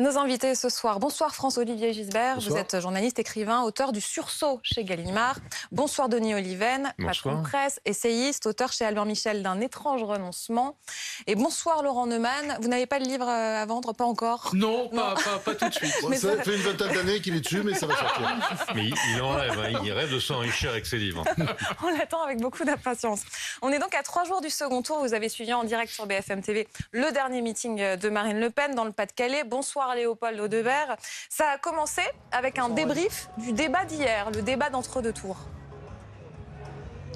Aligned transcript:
Nos 0.00 0.16
invités 0.16 0.54
ce 0.54 0.70
soir. 0.70 0.98
Bonsoir 0.98 1.34
François-Olivier 1.34 1.92
Gisbert. 1.92 2.40
Vous 2.40 2.56
êtes 2.56 2.80
journaliste, 2.80 3.18
écrivain, 3.18 3.60
auteur 3.64 3.92
du 3.92 4.00
Sursaut 4.00 4.58
chez 4.62 4.82
Gallimard. 4.82 5.36
Bonsoir 5.72 6.08
Denis 6.08 6.34
Oliven, 6.34 6.94
patron 6.96 7.42
presse, 7.42 7.82
essayiste, 7.84 8.46
auteur 8.46 8.72
chez 8.72 8.86
Albert 8.86 9.04
Michel 9.04 9.42
d'un 9.42 9.60
étrange 9.60 10.02
renoncement. 10.02 10.78
Et 11.26 11.34
bonsoir 11.34 11.82
Laurent 11.82 12.06
Neumann. 12.06 12.56
Vous 12.62 12.68
n'avez 12.68 12.86
pas 12.86 12.98
de 12.98 13.04
livre 13.04 13.28
euh, 13.28 13.62
à 13.62 13.66
vendre, 13.66 13.92
pas 13.92 14.06
encore? 14.06 14.52
Non, 14.54 14.88
Pas, 14.88 15.16
pas, 15.44 15.54
tout 15.54 15.68
de 15.68 15.74
suite. 15.74 15.92
ça, 16.14 16.42
fait 16.42 16.56
une 16.56 16.62
vingtaine 16.62 16.94
d'années 16.94 17.20
qu'il 17.20 17.36
est 17.36 17.40
dessus, 17.40 17.62
mais 17.62 17.74
ça 17.74 17.86
va 17.86 17.94
sortir. 17.94 18.38
Mais 18.74 18.86
il, 19.14 19.20
en 19.20 19.32
rêve, 19.32 19.58
hein. 19.58 19.80
il 19.84 19.92
rêve 19.92 20.14
de 20.14 20.18
s'enrichir 20.18 20.70
avec 20.70 20.86
ses 20.86 20.96
livres. 20.96 21.24
On 21.82 21.90
l'attend 21.90 22.22
avec 22.22 22.40
beaucoup 22.40 22.64
d'impatience. 22.64 23.20
On 23.60 23.70
est 23.70 23.78
donc 23.78 23.94
à 23.94 24.02
trois 24.02 24.24
jours 24.24 24.40
du 24.40 24.48
second 24.48 24.80
tour. 24.80 25.00
Vous 25.00 25.12
avez 25.12 25.28
suivi 25.28 25.52
en 25.52 25.64
direct 25.64 25.92
sur 25.92 26.06
BFM 26.06 26.40
TV 26.40 26.66
le 26.92 27.12
dernier 27.12 27.42
meeting 27.42 27.96
de 27.96 28.08
Marine 28.08 28.40
Le 28.40 28.48
Pen 28.48 28.74
dans 28.74 28.84
le 28.84 28.92
Pas-de-Calais. 28.92 29.44
Bonsoir 29.44 29.89
Léopold 29.94 30.40
Audebert. 30.40 30.96
Ça 31.28 31.44
a 31.54 31.58
commencé 31.58 32.02
avec 32.32 32.58
un 32.58 32.68
débrief 32.68 33.28
du 33.38 33.52
débat 33.52 33.84
d'hier, 33.84 34.30
le 34.30 34.42
débat 34.42 34.70
d'entre-deux 34.70 35.12
tours. 35.12 35.38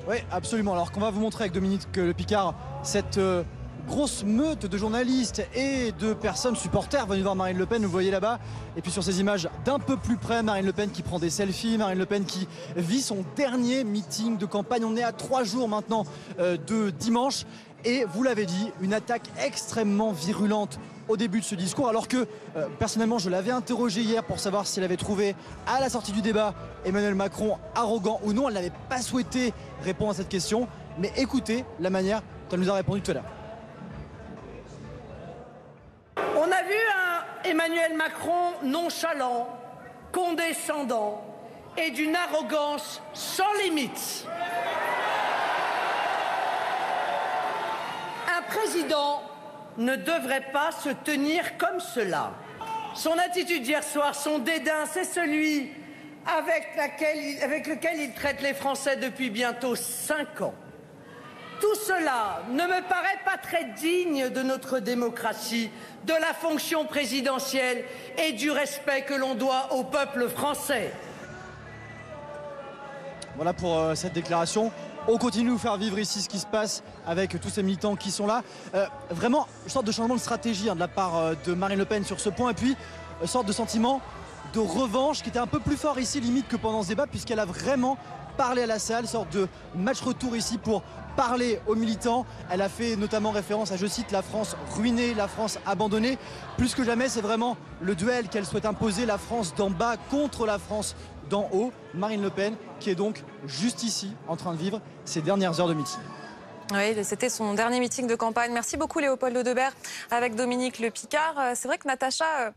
Oui, 0.06 0.16
absolument. 0.30 0.72
Alors 0.72 0.92
qu'on 0.92 1.00
va 1.00 1.10
vous 1.10 1.20
montrer 1.20 1.44
avec 1.44 1.52
Dominique 1.52 1.88
Le 1.96 2.12
Picard 2.12 2.54
cette 2.82 3.16
euh, 3.16 3.42
grosse 3.86 4.22
meute 4.22 4.66
de 4.66 4.76
journalistes 4.78 5.46
et 5.54 5.92
de 5.92 6.12
personnes 6.12 6.56
supporters 6.56 7.06
venus 7.06 7.22
voir 7.22 7.36
Marine 7.36 7.56
Le 7.56 7.66
Pen, 7.66 7.82
vous 7.82 7.90
voyez 7.90 8.10
là-bas. 8.10 8.38
Et 8.76 8.82
puis 8.82 8.90
sur 8.90 9.02
ces 9.02 9.20
images 9.20 9.48
d'un 9.64 9.78
peu 9.78 9.96
plus 9.96 10.16
près, 10.16 10.42
Marine 10.42 10.66
Le 10.66 10.72
Pen 10.72 10.90
qui 10.90 11.02
prend 11.02 11.18
des 11.18 11.30
selfies, 11.30 11.78
Marine 11.78 11.98
Le 11.98 12.06
Pen 12.06 12.24
qui 12.24 12.48
vit 12.76 13.00
son 13.00 13.24
dernier 13.36 13.84
meeting 13.84 14.36
de 14.36 14.46
campagne. 14.46 14.84
On 14.84 14.96
est 14.96 15.02
à 15.02 15.12
trois 15.12 15.44
jours 15.44 15.68
maintenant 15.68 16.04
euh, 16.38 16.56
de 16.56 16.90
dimanche. 16.90 17.44
Et 17.86 18.04
vous 18.04 18.22
l'avez 18.22 18.46
dit, 18.46 18.72
une 18.80 18.94
attaque 18.94 19.28
extrêmement 19.42 20.12
virulente 20.12 20.78
au 21.08 21.16
début 21.16 21.40
de 21.40 21.44
ce 21.44 21.54
discours, 21.54 21.88
alors 21.88 22.08
que 22.08 22.26
euh, 22.56 22.66
personnellement 22.78 23.18
je 23.18 23.30
l'avais 23.30 23.50
interrogé 23.50 24.00
hier 24.00 24.24
pour 24.24 24.38
savoir 24.38 24.66
si 24.66 24.78
elle 24.78 24.84
avait 24.84 24.96
trouvé 24.96 25.34
à 25.66 25.80
la 25.80 25.88
sortie 25.88 26.12
du 26.12 26.22
débat 26.22 26.54
Emmanuel 26.84 27.14
Macron 27.14 27.58
arrogant 27.74 28.20
ou 28.24 28.32
non. 28.32 28.48
Elle 28.48 28.54
n'avait 28.54 28.72
pas 28.88 29.02
souhaité 29.02 29.52
répondre 29.82 30.10
à 30.10 30.14
cette 30.14 30.28
question, 30.28 30.68
mais 30.98 31.12
écoutez 31.16 31.64
la 31.80 31.90
manière 31.90 32.20
dont 32.20 32.54
elle 32.56 32.60
nous 32.60 32.70
a 32.70 32.74
répondu 32.74 33.02
tout 33.02 33.10
à 33.10 33.14
l'heure. 33.14 33.24
On 36.36 36.50
a 36.50 36.62
vu 36.62 36.74
un 36.96 37.48
Emmanuel 37.48 37.96
Macron 37.96 38.52
nonchalant, 38.62 39.48
condescendant 40.12 41.22
et 41.76 41.90
d'une 41.90 42.14
arrogance 42.14 43.02
sans 43.12 43.52
limite. 43.62 44.26
Un 48.36 48.42
président 48.42 49.22
ne 49.78 49.96
devrait 49.96 50.52
pas 50.52 50.70
se 50.72 50.90
tenir 50.90 51.56
comme 51.56 51.80
cela. 51.80 52.32
Son 52.94 53.12
attitude 53.18 53.66
hier 53.66 53.82
soir, 53.82 54.14
son 54.14 54.38
dédain, 54.38 54.86
c'est 54.92 55.04
celui 55.04 55.70
avec, 56.26 57.66
lequel 57.66 58.00
il 58.00 58.14
traite 58.14 58.40
les 58.40 58.54
Français 58.54 58.96
depuis 58.96 59.30
bientôt 59.30 59.74
cinq 59.74 60.40
ans. 60.40 60.54
Tout 61.60 61.74
cela 61.74 62.42
ne 62.50 62.62
me 62.62 62.88
paraît 62.88 63.20
pas 63.24 63.38
très 63.38 63.64
digne 63.64 64.28
de 64.28 64.42
notre 64.42 64.80
démocratie, 64.80 65.70
de 66.04 66.12
la 66.12 66.34
fonction 66.34 66.84
présidentielle 66.84 67.84
et 68.18 68.32
du 68.32 68.50
respect 68.50 69.02
que 69.02 69.14
l'on 69.14 69.34
doit 69.34 69.72
au 69.72 69.84
peuple 69.84 70.28
français. 70.28 70.92
Voilà 73.36 73.52
pour 73.52 73.78
euh, 73.78 73.94
cette 73.94 74.12
déclaration. 74.12 74.70
On 75.06 75.18
continue 75.18 75.52
de 75.52 75.58
faire 75.58 75.76
vivre 75.76 75.98
ici 75.98 76.22
ce 76.22 76.30
qui 76.30 76.38
se 76.38 76.46
passe 76.46 76.82
avec 77.06 77.38
tous 77.38 77.50
ces 77.50 77.62
militants 77.62 77.94
qui 77.94 78.10
sont 78.10 78.26
là. 78.26 78.42
Euh, 78.74 78.86
vraiment, 79.10 79.46
une 79.64 79.70
sorte 79.70 79.86
de 79.86 79.92
changement 79.92 80.14
de 80.14 80.20
stratégie 80.20 80.70
hein, 80.70 80.74
de 80.74 80.80
la 80.80 80.88
part 80.88 81.16
euh, 81.16 81.34
de 81.44 81.52
Marine 81.52 81.78
Le 81.78 81.84
Pen 81.84 82.04
sur 82.04 82.20
ce 82.20 82.30
point. 82.30 82.52
Et 82.52 82.54
puis, 82.54 82.74
une 83.20 83.26
sorte 83.26 83.46
de 83.46 83.52
sentiment 83.52 84.00
de 84.54 84.60
revanche 84.60 85.22
qui 85.22 85.28
était 85.28 85.38
un 85.38 85.46
peu 85.46 85.60
plus 85.60 85.76
fort 85.76 85.98
ici, 85.98 86.20
limite, 86.20 86.48
que 86.48 86.56
pendant 86.56 86.82
ce 86.82 86.88
débat, 86.88 87.06
puisqu'elle 87.06 87.38
a 87.38 87.44
vraiment 87.44 87.98
parlé 88.38 88.62
à 88.62 88.66
la 88.66 88.78
salle, 88.78 89.06
sorte 89.06 89.30
de 89.30 89.46
match 89.74 90.00
retour 90.00 90.36
ici 90.36 90.56
pour 90.56 90.82
parler 91.16 91.60
aux 91.66 91.74
militants. 91.74 92.24
Elle 92.50 92.62
a 92.62 92.70
fait 92.70 92.96
notamment 92.96 93.30
référence 93.30 93.72
à, 93.72 93.76
je 93.76 93.86
cite, 93.86 94.10
la 94.10 94.22
France 94.22 94.56
ruinée, 94.74 95.12
la 95.12 95.28
France 95.28 95.58
abandonnée. 95.66 96.18
Plus 96.56 96.74
que 96.74 96.82
jamais, 96.82 97.10
c'est 97.10 97.20
vraiment 97.20 97.58
le 97.82 97.94
duel 97.94 98.28
qu'elle 98.28 98.46
souhaite 98.46 98.64
imposer, 98.64 99.04
la 99.04 99.18
France 99.18 99.54
d'en 99.54 99.70
bas 99.70 99.96
contre 100.10 100.46
la 100.46 100.58
France 100.58 100.96
d'en 101.34 101.50
haut. 101.52 101.72
Marine 101.94 102.22
Le 102.22 102.30
Pen, 102.30 102.56
qui 102.78 102.90
est 102.90 102.94
donc 102.94 103.24
juste 103.44 103.82
ici, 103.82 104.12
en 104.28 104.36
train 104.36 104.52
de 104.52 104.56
vivre 104.56 104.80
ses 105.04 105.20
dernières 105.20 105.58
heures 105.58 105.66
de 105.66 105.74
meeting. 105.74 106.00
Oui, 106.72 107.04
c'était 107.04 107.28
son 107.28 107.54
dernier 107.54 107.80
meeting 107.80 108.06
de 108.06 108.14
campagne. 108.14 108.52
Merci 108.52 108.76
beaucoup 108.76 109.00
Léopold 109.00 109.36
Audebert 109.36 109.72
avec 110.12 110.36
Dominique 110.36 110.78
Le 110.78 110.92
Picard. 110.92 111.36
Euh, 111.40 111.52
c'est 111.56 111.66
vrai 111.66 111.78
que 111.78 111.88
Natacha, 111.88 112.24
euh, 112.46 112.50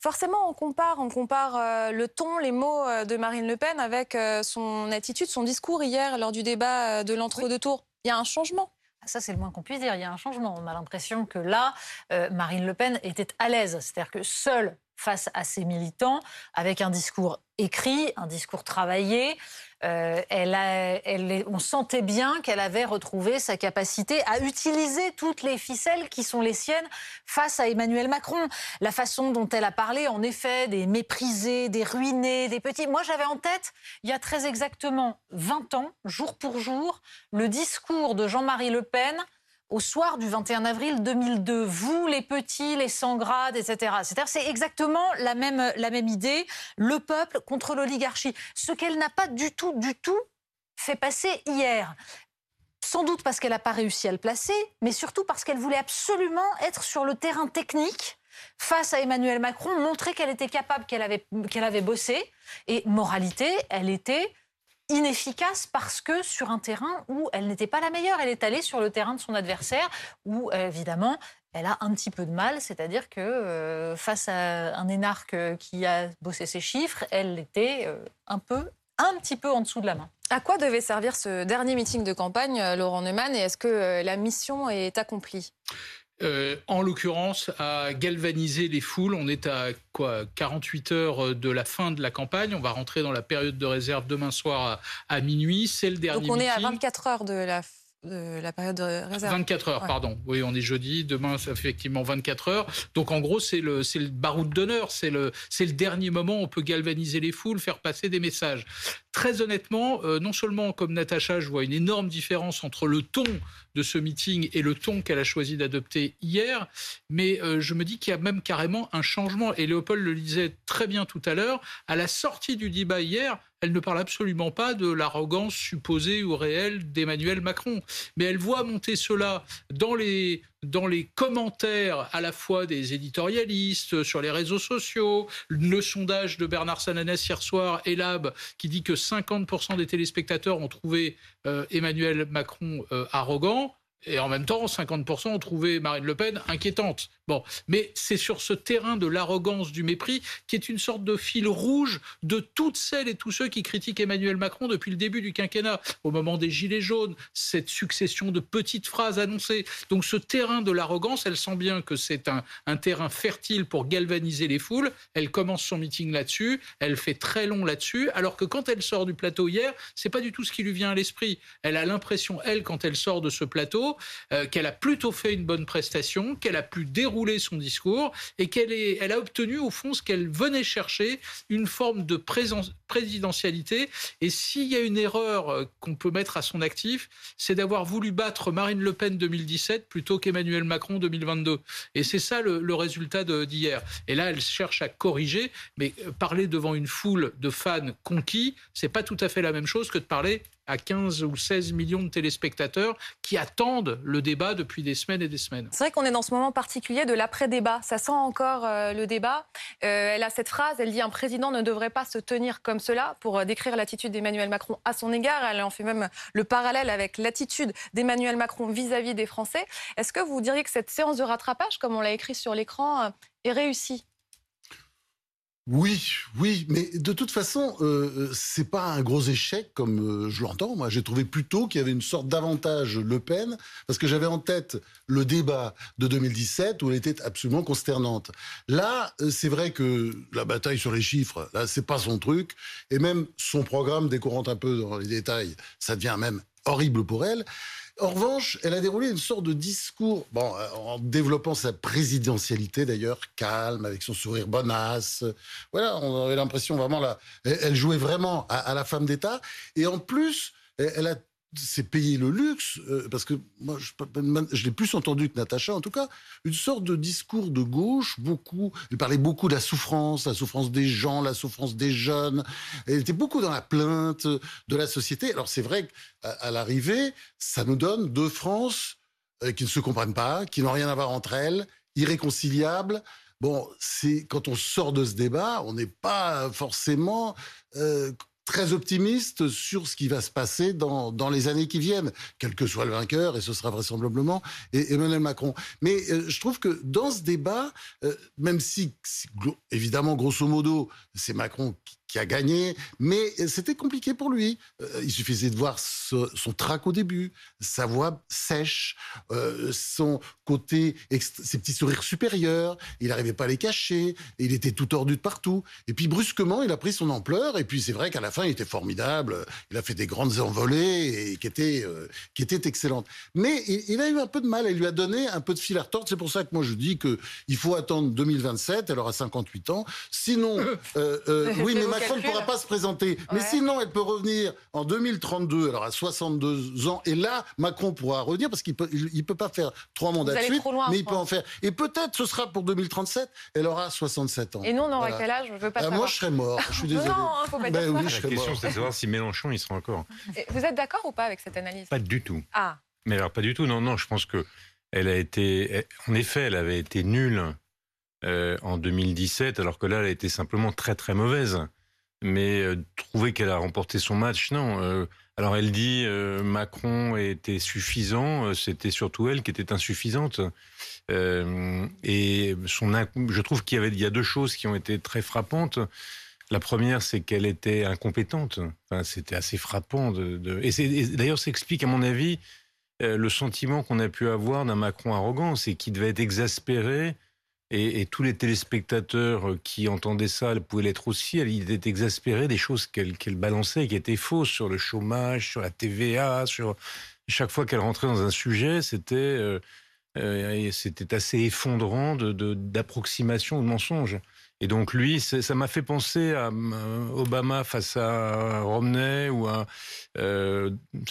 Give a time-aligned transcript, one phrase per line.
[0.00, 4.16] forcément on compare, on compare euh, le ton, les mots de Marine Le Pen avec
[4.42, 7.84] son attitude, son discours hier lors du débat de l'entre-deux tours.
[8.04, 8.72] Il y a un changement.
[9.04, 9.94] Ça, c'est le moins qu'on puisse dire.
[9.94, 10.54] Il y a un changement.
[10.58, 11.74] On a l'impression que là,
[12.30, 13.78] Marine Le Pen était à l'aise.
[13.80, 16.20] C'est-à-dire que seule face à ses militants,
[16.54, 19.36] avec un discours écrit, un discours travaillé.
[19.84, 20.22] Euh,
[21.46, 26.40] on sentait bien qu'elle avait retrouvé sa capacité à utiliser toutes les ficelles qui sont
[26.40, 26.88] les siennes
[27.26, 28.48] face à Emmanuel Macron.
[28.80, 32.86] La façon dont elle a parlé, en effet, des méprisés, des ruinés, des petits.
[32.86, 33.72] Moi, j'avais en tête,
[34.02, 38.82] il y a très exactement 20 ans, jour pour jour, le discours de Jean-Marie Le
[38.82, 39.16] Pen
[39.70, 41.64] au soir du 21 avril 2002.
[41.64, 43.96] Vous, les petits, les sans grades, etc.
[44.26, 46.46] C'est exactement la même, la même idée.
[46.76, 48.34] Le peuple contre l'oligarchie.
[48.54, 50.20] Ce qu'elle n'a pas du tout, du tout
[50.76, 51.94] fait passer hier.
[52.84, 55.78] Sans doute parce qu'elle n'a pas réussi à le placer, mais surtout parce qu'elle voulait
[55.78, 58.18] absolument être sur le terrain technique
[58.58, 62.22] face à Emmanuel Macron, montrer qu'elle était capable, qu'elle avait, qu'elle avait bossé.
[62.66, 64.32] Et moralité, elle était
[64.88, 68.62] inefficace parce que sur un terrain où elle n'était pas la meilleure, elle est allée
[68.62, 69.88] sur le terrain de son adversaire
[70.24, 71.18] où évidemment
[71.54, 75.86] elle a un petit peu de mal, c'est-à-dire que euh, face à un énarque qui
[75.86, 79.86] a bossé ses chiffres, elle était euh, un peu un petit peu en dessous de
[79.86, 80.10] la main.
[80.30, 84.02] À quoi devait servir ce dernier meeting de campagne, euh, Laurent Neumann, et est-ce que
[84.04, 85.52] la mission est accomplie?
[86.22, 89.14] Euh, en l'occurrence, à galvaniser les foules.
[89.14, 92.54] On est à quoi 48 heures de la fin de la campagne.
[92.54, 95.66] On va rentrer dans la période de réserve demain soir à, minuit.
[95.66, 96.26] C'est le dernier.
[96.26, 97.62] Donc on est à 24 heures de la
[98.04, 99.32] de la période de réserve.
[99.32, 100.18] 24 heures, pardon.
[100.26, 101.04] Oui, on est jeudi.
[101.04, 102.66] Demain, ça fait effectivement 24 heures.
[102.94, 104.90] Donc, en gros, c'est le, c'est le baroud d'honneur.
[104.90, 108.20] C'est le, c'est le dernier moment où on peut galvaniser les foules, faire passer des
[108.20, 108.66] messages.
[109.14, 113.22] Très honnêtement, euh, non seulement comme Natacha, je vois une énorme différence entre le ton
[113.76, 116.66] de ce meeting et le ton qu'elle a choisi d'adopter hier,
[117.08, 119.54] mais euh, je me dis qu'il y a même carrément un changement.
[119.54, 123.38] Et Léopold le disait très bien tout à l'heure, à la sortie du débat hier,
[123.60, 127.82] elle ne parle absolument pas de l'arrogance supposée ou réelle d'Emmanuel Macron,
[128.16, 134.02] mais elle voit monter cela dans les, dans les commentaires à la fois des éditorialistes
[134.02, 138.94] sur les réseaux sociaux, le sondage de Bernard Sananès hier soir, Elab, qui dit que
[138.94, 141.16] 50% des téléspectateurs ont trouvé
[141.46, 143.74] euh, Emmanuel Macron euh, arrogant.
[144.06, 147.08] Et en même temps, 50% ont trouvé Marine Le Pen inquiétante.
[147.26, 151.16] Bon, mais c'est sur ce terrain de l'arrogance, du mépris, qui est une sorte de
[151.16, 155.22] fil rouge de toutes celles et tous ceux qui critiquent Emmanuel Macron depuis le début
[155.22, 159.64] du quinquennat, au moment des Gilets jaunes, cette succession de petites phrases annoncées.
[159.88, 164.46] Donc ce terrain de l'arrogance, elle sent bien que c'est un, terrain fertile pour galvaniser
[164.46, 164.92] les foules.
[165.14, 169.06] Elle commence son meeting là-dessus, elle fait très long là-dessus, alors que quand elle sort
[169.06, 171.38] du plateau hier, c'est pas du tout ce qui lui vient à l'esprit.
[171.62, 173.96] Elle a l'impression, elle, quand elle sort de ce plateau,
[174.34, 178.48] euh, qu'elle a plutôt fait une bonne prestation, qu'elle a pu dérouler son discours et
[178.48, 183.88] qu'elle elle a obtenu au fond ce qu'elle venait chercher, une forme de présence, présidentialité.
[184.20, 187.84] Et s'il y a une erreur euh, qu'on peut mettre à son actif, c'est d'avoir
[187.84, 191.60] voulu battre Marine Le Pen 2017 plutôt qu'Emmanuel Macron 2022.
[191.94, 193.82] Et c'est ça le, le résultat d'hier.
[194.08, 198.54] Et là, elle cherche à corriger, mais euh, parler devant une foule de fans conquis,
[198.72, 201.72] c'est pas tout à fait la même chose que de parler à 15 ou 16
[201.72, 205.68] millions de téléspectateurs qui attendent le débat depuis des semaines et des semaines.
[205.72, 207.80] C'est vrai qu'on est dans ce moment particulier de l'après-débat.
[207.82, 209.46] Ça sent encore euh, le débat.
[209.84, 212.80] Euh, elle a cette phrase, elle dit un président ne devrait pas se tenir comme
[212.80, 215.44] cela pour euh, décrire l'attitude d'Emmanuel Macron à son égard.
[215.44, 219.64] Elle en fait même le parallèle avec l'attitude d'Emmanuel Macron vis-à-vis -vis des Français.
[219.96, 223.12] Est-ce que vous diriez que cette séance de rattrapage, comme on l'a écrit sur l'écran,
[223.44, 224.06] est réussie?
[225.66, 230.42] Oui, oui, mais de toute façon, euh, c'est pas un gros échec comme euh, je
[230.42, 230.76] l'entends.
[230.76, 233.56] Moi, j'ai trouvé plutôt qu'il y avait une sorte d'avantage Le Pen,
[233.86, 234.76] parce que j'avais en tête
[235.06, 238.30] le débat de 2017 où elle était absolument consternante.
[238.68, 242.54] Là, euh, c'est vrai que la bataille sur les chiffres, là, c'est pas son truc,
[242.90, 247.24] et même son programme, rentre un peu dans les détails, ça devient même horrible pour
[247.24, 247.42] elle.
[248.00, 252.84] En revanche, elle a déroulé une sorte de discours, bon, euh, en développant sa présidentialité
[252.84, 255.24] d'ailleurs, calme, avec son sourire bonasse.
[255.72, 259.40] Voilà, on avait l'impression vraiment là, elle jouait vraiment à, à la femme d'État.
[259.76, 261.16] Et en plus, elle a
[261.56, 265.80] c'est payer le luxe, euh, parce que moi, je, l'ai plus entendu que Natacha, en
[265.80, 266.08] tout cas,
[266.44, 270.70] une sorte de discours de gauche, beaucoup, elle parlait beaucoup de la souffrance, la souffrance
[270.70, 272.44] des gens, la souffrance des jeunes,
[272.86, 275.32] elle était beaucoup dans la plainte de la société.
[275.32, 275.88] Alors c'est vrai
[276.22, 278.96] qu'à l'arrivée, ça nous donne deux France
[279.42, 281.66] euh, qui ne se comprennent pas, qui n'ont rien à voir entre elles,
[281.96, 283.02] irréconciliables.
[283.40, 287.34] Bon, c'est quand on sort de ce débat, on n'est pas forcément
[287.76, 288.12] euh,
[288.44, 292.54] très optimiste sur ce qui va se passer dans, dans les années qui viennent, quel
[292.54, 294.42] que soit le vainqueur, et ce sera vraisemblablement
[294.72, 295.54] Emmanuel Macron.
[295.80, 297.72] Mais euh, je trouve que dans ce débat,
[298.04, 298.94] euh, même si,
[299.70, 304.56] évidemment, grosso modo, c'est Macron qui, qui a gagné, mais c'était compliqué pour lui.
[304.80, 308.94] Euh, il suffisait de voir ce, son trac au début, sa voix sèche,
[309.32, 314.70] euh, son côté, ses petits sourires supérieurs, il n'arrivait pas à les cacher, il était
[314.70, 315.64] tout tordu de partout.
[315.88, 318.44] Et puis brusquement, il a pris son ampleur, et puis c'est vrai qu'à la fin,
[318.44, 322.68] il était formidable, il a fait des grandes envolées et qui étaient, euh, qui étaient
[322.68, 323.08] excellentes.
[323.34, 325.52] Mais il, il, a eu un peu de mal, elle lui a donné un peu
[325.52, 328.90] de fil à retordre, c'est pour ça que moi je dis qu'il faut attendre 2027,
[328.90, 330.58] elle aura 58 ans, sinon,
[330.94, 333.18] oui, mais Macron ne pourra pas se présenter.
[333.32, 337.02] Mais sinon, elle peut revenir en 2032, alors à 62 ans.
[337.06, 340.40] Et là, Macron pourra revenir parce qu'il peut, il, peut pas faire trois mandats de
[340.40, 341.42] suite, loin, mais il peut en faire.
[341.62, 343.28] Et peut-être ce sera pour 2037.
[343.54, 344.62] Elle aura 67 ans.
[344.62, 345.18] Et nous, on aura voilà.
[345.18, 345.48] quel âge?
[345.48, 345.84] Je veux pas.
[345.84, 346.60] Euh, moi, je serais mort.
[346.70, 347.08] Je suis désolé.
[347.08, 348.08] non, non, faut pas ben, dire oui, ça.
[348.08, 350.04] je La question, c'est de savoir si Mélenchon, il sera encore.
[350.36, 351.88] Et vous êtes d'accord ou pas avec cette analyse?
[351.88, 352.42] Pas du tout.
[352.52, 352.78] Ah.
[353.06, 353.66] Mais alors, pas du tout.
[353.66, 354.44] Non, non, je pense que
[354.92, 355.86] elle a été.
[356.08, 357.54] En effet, elle avait été nulle
[358.24, 361.66] euh, en 2017, alors que là, elle a été simplement très, très mauvaise
[362.24, 364.82] mais euh, trouver qu'elle a remporté son match, non.
[364.82, 365.04] Euh,
[365.36, 370.40] alors elle dit euh, Macron était suffisant, c'était surtout elle qui était insuffisante.
[371.10, 374.98] et son, je trouve qu'il y avait, il y a deux choses qui ont été
[374.98, 375.78] très frappantes.
[376.50, 378.60] La première, c'est qu'elle était incompétente.
[379.02, 380.12] C'était assez frappant.
[380.14, 382.38] Et d'ailleurs, ça explique, à mon avis,
[383.00, 387.16] le sentiment qu'on a pu avoir d'un Macron arrogant, c'est qu'il devait être exaspéré
[387.70, 391.38] et, tous les téléspectateurs qui entendaient ça pouvaient l'être aussi.
[391.38, 395.60] Elle était exaspérée des choses qu'elle qu balançait, qui étaient fausses sur le chômage, sur
[395.60, 396.76] la TVA, sur
[397.28, 399.58] chaque fois qu'elle rentrait dans un sujet, c'était euh,
[400.18, 400.70] euh,
[401.10, 404.20] assez effondrant d'approximation de, de, ou de mensonge.
[404.60, 409.66] Et donc lui, ça m'a fait penser à euh, Obama face à Romney ou à
[410.16, 410.70] euh,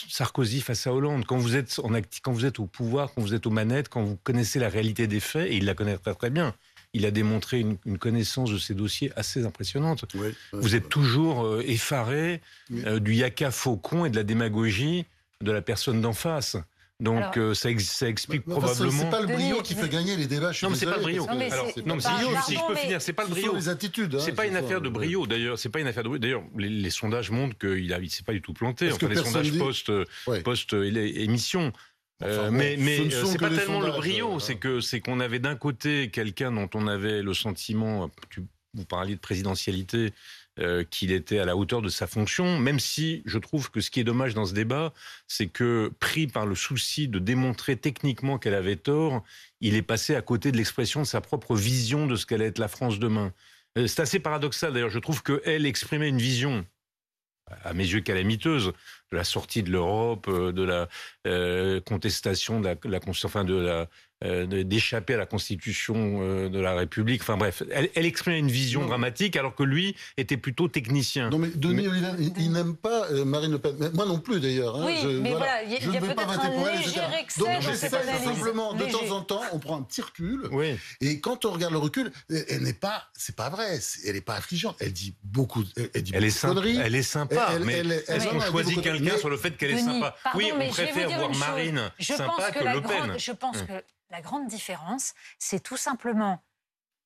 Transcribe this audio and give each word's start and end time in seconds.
Sarkozy 0.10 0.62
face 0.62 0.88
à 0.88 0.94
Hollande. 0.94 1.26
Quand 1.26 1.38
vous 1.38 1.56
êtes 1.56 1.80
en 1.84 1.92
quand 2.24 2.32
vous 2.32 2.46
êtes 2.46 2.60
au 2.60 2.66
pouvoir, 2.66 3.14
quand 3.14 3.22
vous 3.22 3.34
êtes 3.34 3.46
aux 3.46 3.52
manettes, 3.52 3.90
quand 3.90 4.02
vous 4.02 4.18
connaissez 4.24 4.60
la 4.60 4.70
réalité 4.70 5.08
des 5.08 5.20
faits, 5.20 5.52
et 5.52 5.58
il 5.58 5.66
la 5.66 5.76
connaît 5.76 5.98
très 5.98 6.16
très 6.16 6.30
bien. 6.30 6.56
Il 6.94 7.06
a 7.06 7.12
démontré 7.12 7.60
une, 7.60 7.78
une 7.86 7.98
connaissance 7.98 8.52
de 8.52 8.58
ces 8.58 8.76
dossiers 8.76 9.12
assez 9.16 9.46
impressionnante. 9.46 10.06
Vous 10.54 10.76
êtes 10.76 10.90
toujours 10.90 11.44
euh, 11.44 11.64
effaré 11.66 12.40
euh, 12.86 13.00
du 13.00 13.14
yaka 13.16 13.52
faucon 13.52 14.06
et 14.06 14.10
de 14.10 14.16
la 14.16 14.24
démagogie 14.24 15.06
de 15.42 15.52
la 15.52 15.62
personne 15.62 16.02
d'en 16.02 16.14
face. 16.14 16.56
Donc 17.04 17.18
Alors, 17.18 17.34
euh, 17.38 17.54
ça, 17.54 17.70
ex 17.70 17.84
ça, 17.84 18.08
explique 18.08 18.48
bah, 18.48 18.56
probablement. 18.56 18.92
C'est 18.92 19.10
pas 19.10 19.20
le 19.20 19.28
brio 19.28 19.62
qui 19.62 19.76
fait 19.76 19.90
gagner 19.90 20.16
les 20.16 20.26
débats. 20.26 20.52
non, 20.64 20.70
mais 20.70 20.76
c'est 20.78 20.86
pas 20.86 20.96
le 20.96 21.04
brio. 21.04 21.26
Non, 21.26 21.36
mais 21.36 21.52
Alors, 21.52 21.66
non, 21.86 21.96
mais 21.98 22.02
pas, 22.02 22.16
brio, 22.16 22.30
si 22.46 22.56
je 22.56 22.66
peux 22.66 22.76
finir, 22.76 23.02
c'est 23.02 23.12
pas 23.12 23.24
le 23.26 23.30
brio. 23.30 23.54
les 23.54 23.68
attitudes. 23.68 24.16
Hein, 24.16 24.20
c'est 24.22 24.32
pas 24.32 24.46
une 24.46 24.56
affaire 24.56 24.80
de 24.80 24.88
brio. 24.88 25.28
D'ailleurs, 25.28 25.60
c'est 25.60 25.68
pas 25.68 25.82
une 25.82 25.88
affaire 25.88 26.04
de 26.04 26.08
brio. 26.08 26.20
D'ailleurs, 26.20 26.44
les, 26.58 26.70
les, 26.70 26.90
sondages 26.90 27.30
montrent 27.30 27.58
qu'il 27.58 27.92
a, 27.94 28.00
il 28.00 28.10
s'est 28.10 28.24
pas 28.24 28.32
du 28.32 28.42
tout 28.42 28.54
planté. 28.54 28.90
Enfin, 28.90 29.10
les 29.10 29.18
sondages 29.18 29.52
dit... 29.52 29.58
post, 29.58 29.92
ouais. 30.28 30.42
post 30.42 30.72
émission. 30.72 31.74
Euh, 32.22 32.50
mais 32.52 32.78
mais 32.80 33.10
c'est 33.10 33.38
pas 33.38 33.50
tellement 33.50 33.82
le 33.82 33.92
brio, 33.92 34.40
c'est 34.40 34.56
que 34.56 34.80
c'est 34.80 35.02
qu'on 35.02 35.20
avait 35.20 35.40
d'un 35.40 35.56
côté 35.56 36.10
quelqu'un 36.10 36.54
dont 36.54 36.70
on 36.74 36.88
avait 36.88 37.22
le 37.22 37.34
sentiment, 37.34 38.10
vous 38.74 38.86
parliez 38.86 39.16
de 39.16 39.20
présidentialité, 39.20 40.14
euh, 40.60 40.84
qu'il 40.84 41.12
était 41.12 41.40
à 41.40 41.46
la 41.46 41.58
hauteur 41.58 41.82
de 41.82 41.90
sa 41.90 42.06
fonction, 42.06 42.60
même 42.60 42.80
si 42.80 43.24
je 43.26 43.40
trouve 43.40 43.72
que 43.72 43.82
ce 43.82 43.90
qui 43.90 44.00
est 44.00 44.04
dommage 44.04 44.36
dans 44.36 44.46
ce 44.46 44.54
débat, 44.54 44.94
c'est 45.28 45.48
que 45.48 45.92
pris 46.00 46.28
par 46.28 46.46
le 46.46 46.54
souci 46.54 47.08
de 47.08 47.18
démontrer 47.18 47.76
techniquement 47.76 48.38
qu'elle 48.38 48.54
avait 48.54 48.76
tort, 48.76 49.24
il 49.62 49.74
est 49.74 49.82
passé 49.82 50.16
à 50.16 50.22
côté 50.22 50.52
de 50.52 50.58
l'expression 50.58 51.02
de 51.02 51.08
sa 51.08 51.22
propre 51.22 51.56
vision 51.56 52.06
de 52.06 52.16
ce 52.16 52.28
qu'allait 52.28 52.46
être 52.46 52.60
la 52.60 52.68
France 52.68 53.00
demain. 53.00 53.34
Euh, 53.80 53.88
c'est 53.88 54.02
assez 54.02 54.20
paradoxal 54.20 54.74
d'ailleurs, 54.74 54.92
je 54.92 55.00
trouve 55.00 55.24
qu'elle 55.24 55.66
exprimait 55.66 56.10
une 56.10 56.20
vision 56.20 56.64
à 57.64 57.74
mes 57.74 57.86
yeux 57.86 58.02
calamiteuse 58.02 58.74
de 59.12 59.18
la 59.18 59.24
sortie 59.24 59.64
de 59.64 59.72
l'Europe, 59.72 60.28
euh, 60.28 60.52
de 60.52 60.64
la 60.64 61.82
contestation 61.82 62.60
de 62.60 62.68
la, 62.68 62.76
de 62.76 62.90
la 62.90 63.00
d'échapper 64.24 65.16
à 65.16 65.18
la 65.18 65.26
constitution 65.26 66.20
euh, 66.22 66.50
de 66.50 66.60
la 66.60 66.74
République. 66.74 67.22
Enfin 67.22 67.38
bref, 67.38 67.64
elle, 67.72 67.90
elle 67.96 68.06
exprimait 68.06 68.40
une 68.40 68.52
vision 68.52 68.86
dramatique 68.86 69.36
alors 69.36 69.56
que 69.56 69.64
lui 69.64 69.96
était 70.18 70.38
plutôt 70.38 70.68
technicien. 70.68 71.30
Non 71.30 71.40
mais 71.40 71.50
Denis, 71.56 71.88
il, 72.38 72.52
n'aime 72.52 72.76
pas 72.76 73.08
euh, 73.12 73.26
Marine 73.26 73.52
Le 73.52 73.60
Pen. 73.60 73.92
Moi 73.94 74.06
non 74.06 74.20
plus 74.20 74.40
d'ailleurs. 74.40 74.76
Hein. 74.76 74.86
Oui, 74.86 74.96
je, 75.02 75.08
mais 75.08 75.32
voilà, 75.32 75.64
il 75.64 75.72
y 75.72 75.76
a, 75.76 75.80
y 75.80 75.98
a 75.98 76.00
peut-être 76.00 76.30
un 76.30 76.72
léger 76.72 77.00
excès 77.20 77.42
Donc 77.42 77.62
j'essaie 77.62 77.90
simplement, 77.90 78.74
de 78.74 78.86
temps 78.86 79.16
en 79.16 79.22
temps, 79.22 79.42
on 79.52 79.60
prend 79.60 79.78
un 79.78 79.84
petit 79.84 80.02
recul. 80.02 80.48
Oui. 80.52 80.78
Et 81.02 81.20
quand 81.20 81.46
on 81.46 81.52
regarde 81.52 81.74
le 81.74 81.80
recul, 81.80 82.12
elle 82.30 82.64
n'est 82.64 82.74
pas, 82.74 83.04
c'est 83.14 83.36
pas 83.36 83.50
vrai, 83.50 83.80
elle 84.06 84.14
n'est 84.14 84.22
pas 84.22 84.36
affligeante. 84.36 84.78
Elle 84.80 84.94
dit 84.94 85.16
beaucoup, 85.24 85.64
elle 85.94 86.04
dit 86.04 86.12
elle 86.16 86.24
est 86.24 86.30
sympa, 86.30 86.62
Elle 86.66 86.96
est 86.96 87.04
sympa, 87.04 87.60
mais 87.64 87.80
est-ce 88.08 88.28
qu'on 88.28 88.40
choisit 88.40 88.82
quelqu'un 88.82 89.18
sur 89.18 89.30
le 89.30 89.38
fait 89.38 89.58
qu'elle 89.58 89.72
est 89.72 89.78
sympa? 89.80 90.16
Oui, 90.36 90.52
on 90.54 90.70
préfère 90.70 91.10
voir 91.10 91.36
Marine 91.36 91.92
sympa 92.00 92.52
que 92.52 92.64
Le 92.64 92.82
Pen. 92.82 93.18
Je 93.18 93.32
pense 93.32 93.58
hum. 93.58 93.68
que 93.68 93.84
la 94.14 94.22
grande 94.22 94.48
différence, 94.48 95.16
c'est 95.40 95.62
tout 95.62 95.76
simplement 95.76 96.40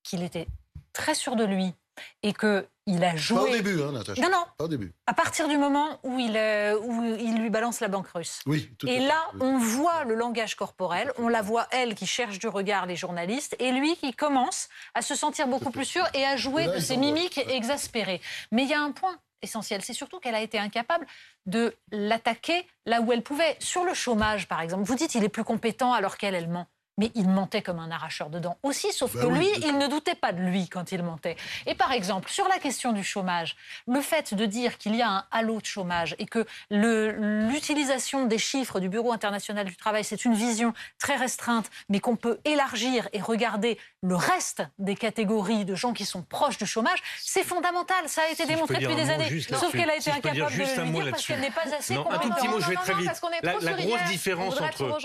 qu'il 0.03 0.23
était 0.23 0.47
très 0.91 1.15
sûr 1.15 1.37
de 1.37 1.45
lui 1.45 1.73
et 2.21 2.33
qu'il 2.33 3.03
a 3.03 3.15
joué. 3.15 3.37
Pas 3.37 3.43
au 3.43 3.49
début, 3.49 3.81
hein, 3.81 3.93
Natacha. 3.93 4.21
Non, 4.21 4.29
non. 4.29 4.43
Pas 4.57 4.65
au 4.65 4.67
début. 4.67 4.93
À 5.07 5.13
partir 5.13 5.47
du 5.47 5.57
moment 5.57 5.99
où 6.03 6.19
il, 6.19 6.35
euh, 6.35 6.77
où 6.79 7.03
il 7.03 7.39
lui 7.41 7.49
balance 7.49 7.79
la 7.79 7.87
banque 7.87 8.09
russe. 8.09 8.41
Oui, 8.45 8.69
tout 8.77 8.87
Et 8.87 8.99
là, 8.99 9.31
on 9.39 9.57
voit 9.57 10.03
le 10.03 10.15
langage 10.15 10.55
corporel, 10.55 11.11
on 11.17 11.29
la 11.29 11.41
voit, 11.41 11.67
elle, 11.71 11.95
qui 11.95 12.05
cherche 12.05 12.39
du 12.39 12.49
regard 12.49 12.85
les 12.85 12.97
journalistes, 12.97 13.55
et 13.59 13.71
lui 13.71 13.95
qui 13.95 14.13
commence 14.13 14.67
à 14.93 15.01
se 15.01 15.15
sentir 15.15 15.47
beaucoup 15.47 15.71
plus 15.71 15.85
sûr 15.85 16.05
et 16.13 16.25
à 16.25 16.35
jouer 16.35 16.67
de 16.67 16.79
ses 16.79 16.97
mimiques 16.97 17.37
exaspérées. 17.37 18.21
Mais 18.51 18.63
il 18.63 18.69
y 18.69 18.73
a 18.73 18.81
un 18.81 18.91
point 18.91 19.17
essentiel, 19.41 19.81
c'est 19.81 19.93
surtout 19.93 20.19
qu'elle 20.19 20.35
a 20.35 20.41
été 20.41 20.59
incapable 20.59 21.07
de 21.45 21.73
l'attaquer 21.91 22.67
là 22.85 23.01
où 23.01 23.13
elle 23.13 23.23
pouvait. 23.23 23.55
Sur 23.59 23.85
le 23.85 23.93
chômage, 23.93 24.47
par 24.47 24.61
exemple, 24.61 24.83
vous 24.83 24.95
dites 24.95 25.15
il 25.15 25.23
est 25.23 25.29
plus 25.29 25.45
compétent 25.45 25.93
alors 25.93 26.17
qu'elle, 26.17 26.35
elle 26.35 26.49
ment 26.49 26.67
mais 26.97 27.11
il 27.15 27.29
mentait 27.29 27.61
comme 27.61 27.79
un 27.79 27.91
arracheur 27.91 28.29
de 28.29 28.39
dents 28.39 28.57
aussi, 28.63 28.91
sauf 28.91 29.13
bah 29.13 29.21
que 29.21 29.27
lui, 29.27 29.47
il 29.61 29.77
ne 29.77 29.87
doutait 29.87 30.15
pas 30.15 30.33
de 30.33 30.41
lui 30.41 30.67
quand 30.67 30.91
il 30.91 31.03
mentait. 31.03 31.37
Et 31.65 31.75
par 31.75 31.91
exemple, 31.91 32.29
sur 32.29 32.47
la 32.47 32.57
question 32.57 32.91
du 32.91 33.03
chômage, 33.03 33.55
le 33.87 34.01
fait 34.01 34.33
de 34.33 34.45
dire 34.45 34.77
qu'il 34.77 34.95
y 34.95 35.01
a 35.01 35.09
un 35.09 35.25
halo 35.31 35.59
de 35.61 35.65
chômage 35.65 36.15
et 36.19 36.25
que 36.25 36.45
l'utilisation 36.69 38.25
des 38.25 38.37
chiffres 38.37 38.79
du 38.79 38.89
Bureau 38.89 39.11
international 39.11 39.65
du 39.65 39.75
travail, 39.75 40.03
c'est 40.03 40.25
une 40.25 40.33
vision 40.33 40.73
très 40.99 41.15
restreinte, 41.15 41.69
mais 41.89 41.99
qu'on 41.99 42.15
peut 42.15 42.39
élargir 42.45 43.07
et 43.13 43.21
regarder 43.21 43.77
le 44.01 44.15
reste 44.15 44.63
des 44.79 44.95
catégories 44.95 45.65
de 45.65 45.75
gens 45.75 45.93
qui 45.93 46.05
sont 46.05 46.23
proches 46.23 46.57
du 46.57 46.65
chômage, 46.65 46.99
c'est 47.19 47.43
fondamental. 47.43 48.07
Ça 48.07 48.21
a 48.27 48.31
été 48.31 48.45
démontré 48.45 48.79
depuis 48.79 48.95
des 48.95 49.09
années. 49.09 49.41
Sauf 49.41 49.71
qu'elle 49.71 49.89
a 49.89 49.95
été 49.95 50.11
incapable 50.11 50.51
de 50.51 50.81
le 50.81 50.91
dire 50.91 51.11
parce 51.11 51.25
qu'elle 51.25 51.41
n'est 51.41 51.51
pas 51.51 51.75
assez 51.77 51.95
non, 51.95 52.09
Un 52.09 52.17
tout 52.19 52.29
petit 52.31 52.47
mot, 52.47 52.59
je 52.59 52.69
vais 52.69 52.75
très 52.75 52.93
vite. 52.93 53.11
La, 53.43 53.73
grosse 53.73 54.03
différence 54.09 54.59
entre 54.61 54.97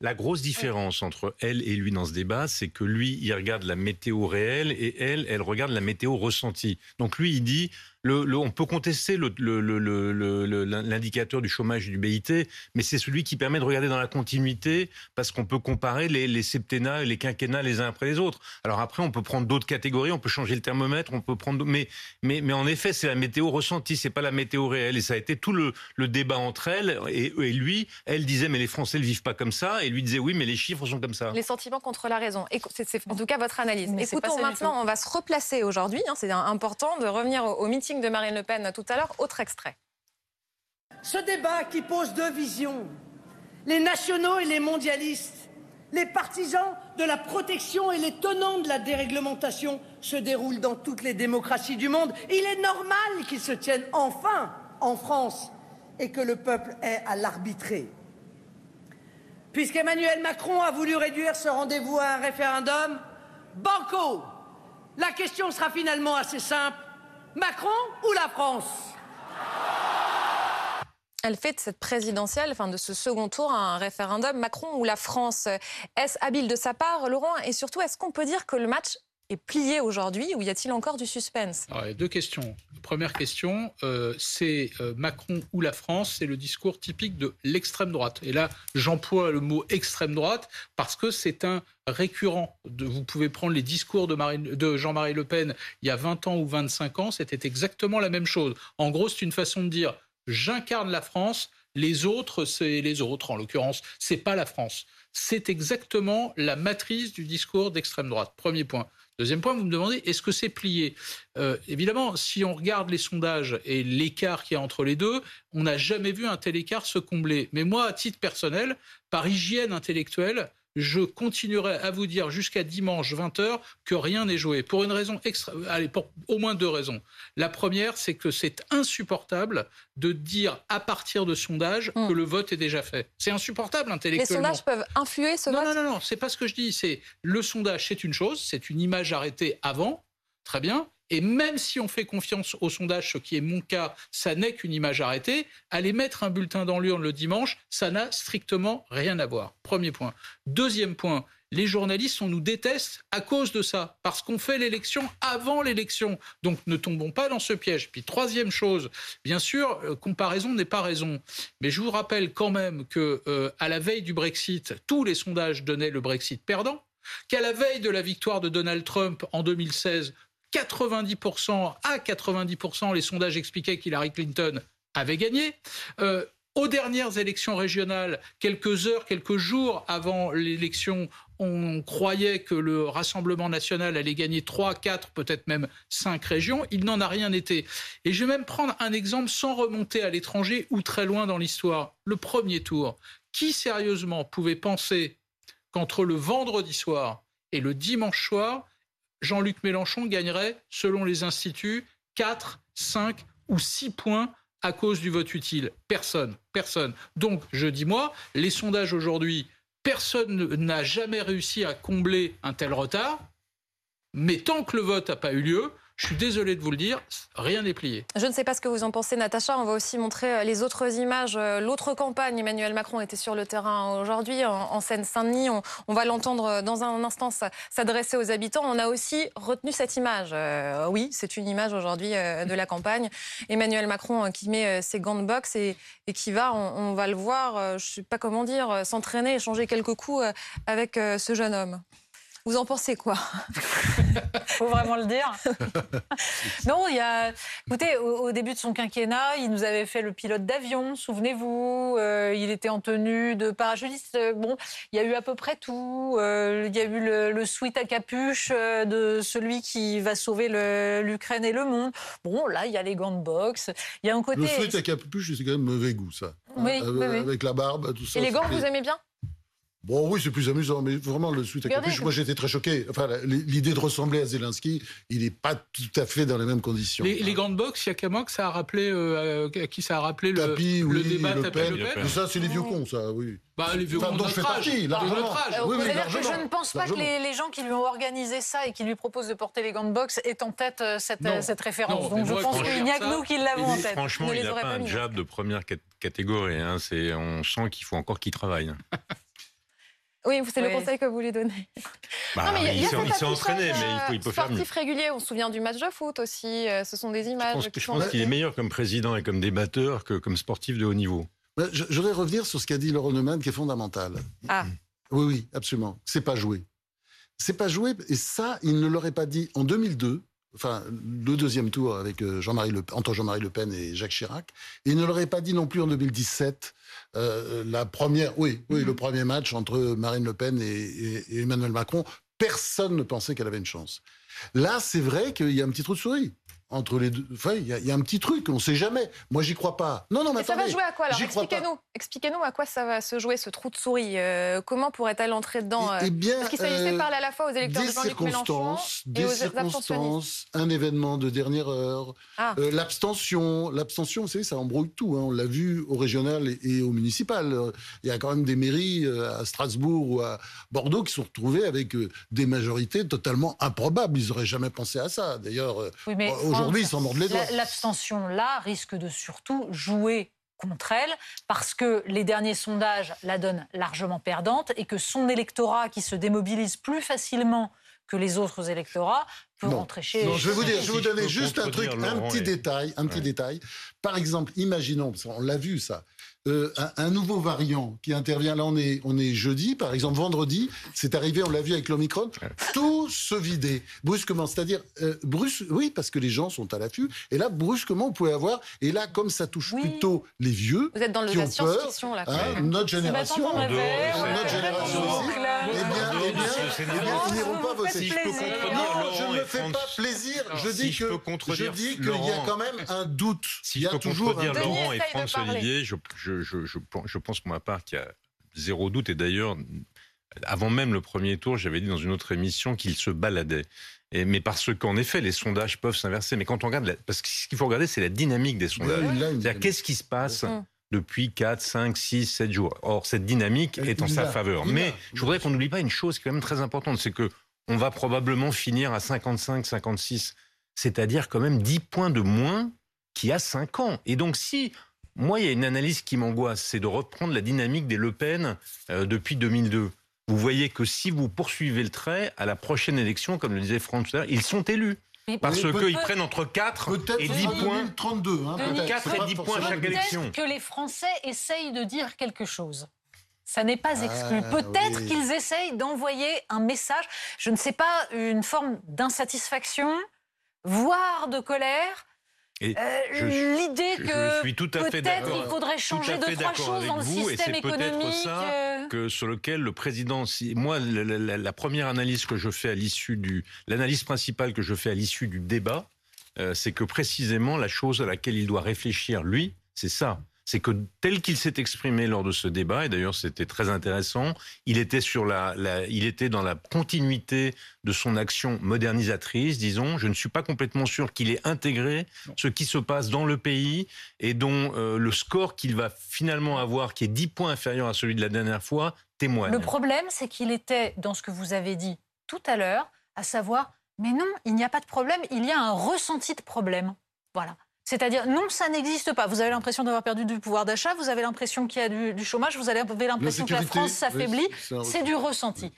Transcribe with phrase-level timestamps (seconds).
[0.00, 3.64] la grosse différence entre elle et lui dans ce débat, c'est que lui, il regarde
[3.64, 6.78] la météo réelle et elle, elle regarde la météo ressentie.
[6.98, 7.70] Donc lui, il dit
[8.02, 13.64] le, on peut contester l'indicateur du chômage du BIT, mais c'est celui qui permet de
[13.64, 17.80] regarder dans la continuité parce qu'on peut comparer les, les, septennats et les quinquennats les
[17.80, 18.40] uns après les autres.
[18.64, 21.64] Alors après, on peut prendre d'autres catégories, on peut changer le thermomètre, on peut prendre,
[21.64, 21.88] mais
[22.22, 25.14] mais, mais en effet, c'est la météo ressentie, c'est pas la météo réelle, et ça
[25.14, 27.88] a été tout le, le débat entre elles et, et, lui.
[28.06, 30.46] Elle disait mais les Français ne vivent pas comme ça, et lui disait oui mais
[30.46, 31.32] les chiffres sont comme ça.
[31.32, 32.46] Les sentiments contre la raison.
[32.74, 33.92] C'est en tout cas votre analyse.
[33.98, 36.02] Écoutons maintenant, on va se replacer aujourd'hui.
[36.08, 39.12] Hein, c'est important de revenir au, au de Marine Le Pen tout à l'heure.
[39.18, 39.76] Autre extrait.
[41.02, 42.86] Ce débat qui pose deux visions,
[43.66, 45.48] les nationaux et les mondialistes,
[45.92, 51.02] les partisans de la protection et les tenants de la déréglementation, se déroule dans toutes
[51.02, 52.12] les démocraties du monde.
[52.28, 55.50] Il est normal qu'il se tienne enfin en France
[55.98, 57.88] et que le peuple ait à l'arbitrer.
[59.52, 63.00] Puisqu'Emmanuel Macron a voulu réduire ce rendez-vous à un référendum,
[63.56, 64.22] banco
[64.96, 66.78] La question sera finalement assez simple.
[67.36, 67.68] Macron
[68.08, 68.64] ou la France?
[71.22, 74.36] Elle fait de cette présidentielle, enfin de ce second tour, un référendum.
[74.36, 75.46] Macron ou la France?
[75.96, 78.96] Est-ce habile de sa part, Laurent Et surtout, est-ce qu'on peut dire que le match
[79.30, 81.66] est plié aujourd'hui ou y a-t-il encore du suspense?
[81.96, 82.56] Deux questions.
[82.82, 87.92] Première question, euh, c'est euh, Macron ou la France, c'est le discours typique de l'extrême
[87.92, 88.20] droite.
[88.22, 92.58] Et là, j'emploie le mot extrême droite parce que c'est un récurrent.
[92.64, 94.16] Vous pouvez prendre les discours de,
[94.54, 98.10] de Jean-Marie Le Pen il y a 20 ans ou 25 ans, c'était exactement la
[98.10, 98.54] même chose.
[98.78, 99.94] En gros, c'est une façon de dire
[100.26, 103.30] j'incarne la France, les autres, c'est les autres.
[103.30, 104.86] En l'occurrence, c'est pas la France.
[105.12, 108.32] C'est exactement la matrice du discours d'extrême droite.
[108.36, 108.86] Premier point.
[109.20, 110.94] Deuxième point, vous me demandez, est-ce que c'est plié
[111.36, 115.20] euh, Évidemment, si on regarde les sondages et l'écart qu'il y a entre les deux,
[115.52, 117.50] on n'a jamais vu un tel écart se combler.
[117.52, 118.78] Mais moi, à titre personnel,
[119.10, 120.50] par hygiène intellectuelle,
[120.80, 124.62] je continuerai à vous dire jusqu'à dimanche 20h que rien n'est joué.
[124.62, 125.52] Pour une raison extra...
[125.68, 127.00] Allez, pour au moins deux raisons.
[127.36, 132.08] La première, c'est que c'est insupportable de dire à partir de sondages hmm.
[132.08, 133.10] que le vote est déjà fait.
[133.18, 134.48] C'est insupportable intellectuellement.
[134.48, 136.72] Les sondages peuvent influer ce vote Non, non, non, c'est pas ce que je dis.
[136.72, 140.04] C'est le sondage, c'est une chose, c'est une image arrêtée avant,
[140.44, 140.88] très bien.
[141.10, 144.54] Et même si on fait confiance au sondage, ce qui est mon cas, ça n'est
[144.54, 149.18] qu'une image arrêtée, aller mettre un bulletin dans l'urne le dimanche, ça n'a strictement rien
[149.18, 149.54] à voir.
[149.62, 150.14] Premier point.
[150.46, 155.08] Deuxième point, les journalistes, on nous déteste à cause de ça, parce qu'on fait l'élection
[155.20, 156.18] avant l'élection.
[156.42, 157.90] Donc ne tombons pas dans ce piège.
[157.90, 158.90] Puis troisième chose,
[159.24, 161.20] bien sûr, euh, comparaison n'est pas raison.
[161.60, 165.14] Mais je vous rappelle quand même que euh, à la veille du Brexit, tous les
[165.14, 166.84] sondages donnaient le Brexit perdant
[167.28, 170.14] qu'à la veille de la victoire de Donald Trump en 2016,
[170.52, 174.60] 90% à 90%, les sondages expliquaient qu'Hillary Clinton
[174.94, 175.54] avait gagné.
[176.00, 176.24] Euh,
[176.56, 183.48] aux dernières élections régionales, quelques heures, quelques jours avant l'élection, on croyait que le Rassemblement
[183.48, 186.66] national allait gagner 3, 4, peut-être même 5 régions.
[186.70, 187.66] Il n'en a rien été.
[188.04, 191.38] Et je vais même prendre un exemple sans remonter à l'étranger ou très loin dans
[191.38, 191.94] l'histoire.
[192.04, 192.98] Le premier tour.
[193.32, 195.18] Qui sérieusement pouvait penser
[195.70, 198.66] qu'entre le vendredi soir et le dimanche soir,
[199.20, 205.34] Jean-Luc Mélenchon gagnerait, selon les instituts, 4, 5 ou 6 points à cause du vote
[205.34, 206.94] utile Personne, personne.
[207.16, 209.48] Donc, je dis moi, les sondages aujourd'hui,
[209.82, 213.18] personne n'a jamais réussi à combler un tel retard.
[214.12, 216.78] Mais tant que le vote n'a pas eu lieu, je suis désolé de vous le
[216.78, 217.02] dire,
[217.36, 218.06] rien n'est plié.
[218.16, 219.58] Je ne sais pas ce que vous en pensez, Natacha.
[219.58, 221.34] On va aussi montrer euh, les autres images.
[221.36, 225.50] Euh, l'autre campagne, Emmanuel Macron était sur le terrain aujourd'hui, en, Seine-Saint-Denis.
[225.50, 227.28] On, va l'entendre euh, dans un instant
[227.68, 228.62] s'adresser aux habitants.
[228.64, 230.34] On a aussi retenu cette image.
[230.88, 233.10] oui, c'est une image aujourd'hui de la campagne.
[233.50, 235.76] Emmanuel Macron qui met ses gants de boxe et,
[236.14, 239.94] qui va, on, va le voir, je ne sais pas comment dire, s'entraîner, échanger quelques
[239.94, 240.24] coups
[240.66, 241.82] avec ce jeune homme.
[242.46, 243.18] Vous en pensez quoi?
[244.60, 245.32] Faut vraiment le dire.
[246.66, 247.32] non, il y a.
[247.66, 251.96] Écoutez, au, début de son quinquennat, il nous avait fait le pilote d'avion, souvenez-vous.
[251.98, 254.18] Euh, il était en tenue de parachutiste.
[254.36, 254.58] Bon,
[254.92, 256.16] il y a eu à peu près tout.
[256.18, 260.14] Euh, il y a eu le, le sweat à capuche euh, de celui qui va
[260.14, 260.48] sauver
[261.02, 261.92] l'Ukraine et le monde.
[262.22, 263.70] Bon, là, il y a les gants de boxe.
[264.02, 264.42] Il y a un côté.
[264.42, 266.34] Le sweat à capuche, c'est quand même mauvais goût, ça.
[266.56, 267.16] Oui, oui, oui.
[267.16, 268.20] Avec la barbe, tout ça.
[268.20, 268.98] Et les gants, vous aimez bien?
[269.82, 272.84] Bon, oui, c'est plus amusant, mais vraiment, le suite à capuche, moi j'étais très choqué.
[272.90, 276.60] Enfin, l'idée de ressembler à Zelensky, il n'est pas tout à fait dans les mêmes
[276.60, 277.02] conditions.
[277.02, 279.96] Les, les gants de boxe, il y a ça a rappelé, euh, à qui ça
[279.96, 281.78] a rappelé le, le débat le Pen.
[281.96, 283.38] Mais ça, c'est les vieux cons, ça, oui.
[283.56, 285.34] Bah, les vieux cons dont je fais partie, largement.
[285.66, 288.72] Oui, oui, je ne pense pas que les, gens qui lui ont organisé ça et
[288.72, 291.40] qui lui proposent de porter les gants de boxe aient en tête euh, cette, euh,
[291.40, 292.10] cette référence.
[292.10, 293.92] Donc je pense qu'il n'y a que nous qui l'avons en tête.
[293.92, 295.62] Franchement, il n'a pas un jab de première
[296.00, 296.60] catégorie.
[296.60, 296.76] Hein.
[297.16, 298.72] On sent qu'il faut encore qu'il travaille.
[300.26, 301.68] Oui, c'est le conseil que vous lui donnez.
[302.36, 305.10] Bah, mais il, s'est entraîné, mais il, il peut faire sportif régulier.
[305.10, 306.68] On se souvient du match de foot aussi.
[306.68, 307.68] Euh, ce sont des images.
[307.74, 310.94] Je pense, qu'il est meilleur comme président et comme débatteur que comme sportif de haut
[310.94, 311.26] niveau.
[311.72, 314.12] Je, voudrais revenir sur ce qu'a dit Laurent Neumann, qui est fondamental.
[314.48, 314.64] Ah.
[315.10, 315.98] Oui, oui, absolument.
[316.04, 316.64] C'est pas joué.
[317.36, 320.22] C'est pas joué, et ça, il ne l'aurait pas dit en 2002
[320.54, 324.50] enfin le deuxième tour avec euh, Jean-Marie Le, entre Jean-Marie Le Pen et Jacques Chirac.
[324.84, 326.74] Et il ne l'aurait pas dit non plus en 2017,
[327.16, 331.72] euh, la première, oui, oui, le premier match entre Marine Le Pen et, et Emmanuel
[331.72, 332.04] Macron.
[332.38, 334.00] Personne ne pensait qu'elle avait une chance.
[334.54, 336.32] Là, c'est vrai qu'il y a un petit trou de souris
[336.70, 337.26] entre les deux.
[337.32, 339.10] Enfin, il y, a un petit truc, on ne sait jamais.
[339.30, 340.06] Moi, j'y crois pas.
[340.10, 341.78] Non, non, mais ça va jouer à quoi alors Expliquez-nous.
[341.94, 344.18] Expliquez-nous à quoi ça va se jouer ce trou de souris.
[344.18, 347.32] Euh, comment pourrait-elle entrer dedans eh, eh bien, Parce qu'il s'agissait de parler à la
[347.32, 352.54] fois aux électeurs de Jean-Luc Mélenchon des circonstances, un événement de dernière heure, ah.
[352.58, 353.70] euh, l'abstention.
[353.70, 355.16] L'abstention, vous savez, ça embrouille tout.
[355.16, 355.22] Hein.
[355.22, 357.52] On l'a vu au régional et, au municipal.
[358.04, 360.38] Il y a quand même des mairies euh, à Strasbourg ou à
[360.70, 361.96] Bordeaux qui sont retrouvées avec
[362.30, 364.18] des majorités totalement improbables.
[364.18, 365.38] Ils n'auraient jamais pensé à ça.
[365.38, 366.14] D'ailleurs, oui,
[366.60, 367.44] aujourd'hui, ils s'en mordent les doigts.
[367.52, 371.10] L'abstention, là, risque de surtout jouer contre elle,
[371.48, 376.14] parce que les derniers sondages la donnent largement perdante et que son électorat, qui se
[376.14, 377.72] démobilise plus facilement
[378.06, 379.26] que les autres électorats,
[379.58, 380.24] peut rentrer chez.
[380.24, 382.92] Non, je vais vous dire, je vais vous donner juste un truc, un petit détail,
[382.96, 383.60] un petit détail.
[384.02, 386.04] Par exemple, imaginons, on l'a vu ça,
[386.48, 388.54] euh, un, nouveau variant qui intervient.
[388.54, 391.88] Là, on est, on est jeudi, par exemple, vendredi, c'est arrivé, on l'a vu avec
[391.88, 392.30] l'Omicron,
[392.72, 394.46] tout se vidait brusquement.
[394.46, 397.10] C'est-à-dire, euh, brusque, oui, parce que les gens sont à l'affût.
[397.30, 398.60] Et là, brusquement, on pouvait avoir.
[398.80, 401.88] Et là, comme ça touche plutôt les vieux, Vous êtes dans le qui ont peur,
[402.14, 406.44] là, hein, notre génération, notre génération aussi, eh bien, eh bien,
[406.78, 408.08] eh bien, ils n'iront pas voter.
[408.72, 410.44] Non, je ne me fais pas plaisir.
[410.64, 413.44] Je dis que je dis qu'il y a quand même un doute.
[413.62, 416.29] Si il y a toujours un Laurent et François Olivier, je je,
[417.18, 418.12] pense pour ma part qu'il y a
[418.54, 419.08] zéro doute.
[419.08, 419.56] Et d'ailleurs,
[420.44, 423.64] avant même le premier tour, j'avais dit dans une autre émission qu'il se baladait.
[424.12, 426.36] Et, mais parce qu'en effet, les sondages peuvent s'inverser.
[426.36, 429.04] Mais quand on regarde, parce que ce qu'il faut regarder, c'est la dynamique des sondages.
[429.18, 430.44] C'est-à-dire qu'est-ce qui se passe
[430.90, 432.76] depuis 4, 5, 6, 7 jours?
[432.82, 434.66] Or, cette dynamique est en sa faveur.
[434.66, 437.12] Mais je voudrais qu'on n'oublie pas une chose qui est quand même très importante, c'est
[437.12, 437.28] que
[437.68, 440.34] on va probablement finir à 55, 56,
[440.74, 442.72] c'est-à-dire quand même 10 points de moins
[443.14, 444.00] qu'il y a 5 ans.
[444.06, 444.72] Et donc, si
[445.16, 448.12] moi, il y a une analyse qui m'angoisse, c'est de reprendre la dynamique des Le
[448.12, 448.56] Pen
[448.90, 449.90] euh, depuis 2002.
[450.28, 453.80] Vous voyez que si vous poursuivez le trait, à la prochaine élection, comme le disait
[453.80, 454.96] Franck ils sont élus.
[455.40, 457.86] Parce qu'ils prennent entre 4 et 10 points.
[457.96, 460.30] 32, hein, 4 et 10 points à chaque élection.
[460.30, 462.88] que les Français essayent de dire quelque chose.
[463.44, 464.40] Ça n'est pas exclu.
[464.44, 467.04] Ah, Peut-être qu'ils essayent d'envoyer un message,
[467.36, 469.92] je ne sais pas, une forme d'insatisfaction,
[470.64, 472.06] voire de colère,
[472.62, 475.42] Euh, L'idée je que suis tout à fait peut-être d'accord.
[475.46, 478.14] il faudrait changer deux trois choses avec dans le vous, et système c'est peut-être économique.
[478.22, 482.36] ça euh, que sur lequel le président, si, moi, la, la- la première analyse que
[482.36, 485.88] je fais à l'issue du, l'analyse principale que je fais à l'issue du débat,
[486.38, 490.20] euh, c'est que précisément la chose à laquelle il doit réfléchir, lui, c'est ça.
[490.44, 494.34] C'est que tel qu'il s'est exprimé lors de ce débat, et d'ailleurs c'était très intéressant,
[494.66, 499.96] il était sur la, la- il était dans la continuité de son action modernisatrice, disons.
[499.98, 503.36] Je ne suis pas complètement sûr qu'il ait intégré ce qui se passe dans le
[503.36, 503.86] pays
[504.18, 507.94] et dont euh, le score qu'il va finalement avoir, qui est 10 points inférieur à
[507.94, 509.52] celui de la dernière fois, témoigne.
[509.52, 513.22] Le problème, c'est qu'il était dans ce que vous avez dit tout à l'heure, à
[513.22, 516.42] savoir, mais non, il n'y a pas de problème, il y a un ressenti de
[516.42, 516.94] problème.
[517.34, 517.56] Voilà.
[517.90, 519.26] C'est-à-dire, non, ça n'existe pas.
[519.26, 522.14] Vous avez l'impression d'avoir perdu du pouvoir d'achat, vous avez l'impression qu'il y a du,
[522.14, 524.46] du chômage, vous avez l'impression que la France s'affaiblit.
[524.70, 525.72] oui, c'est du ressenti.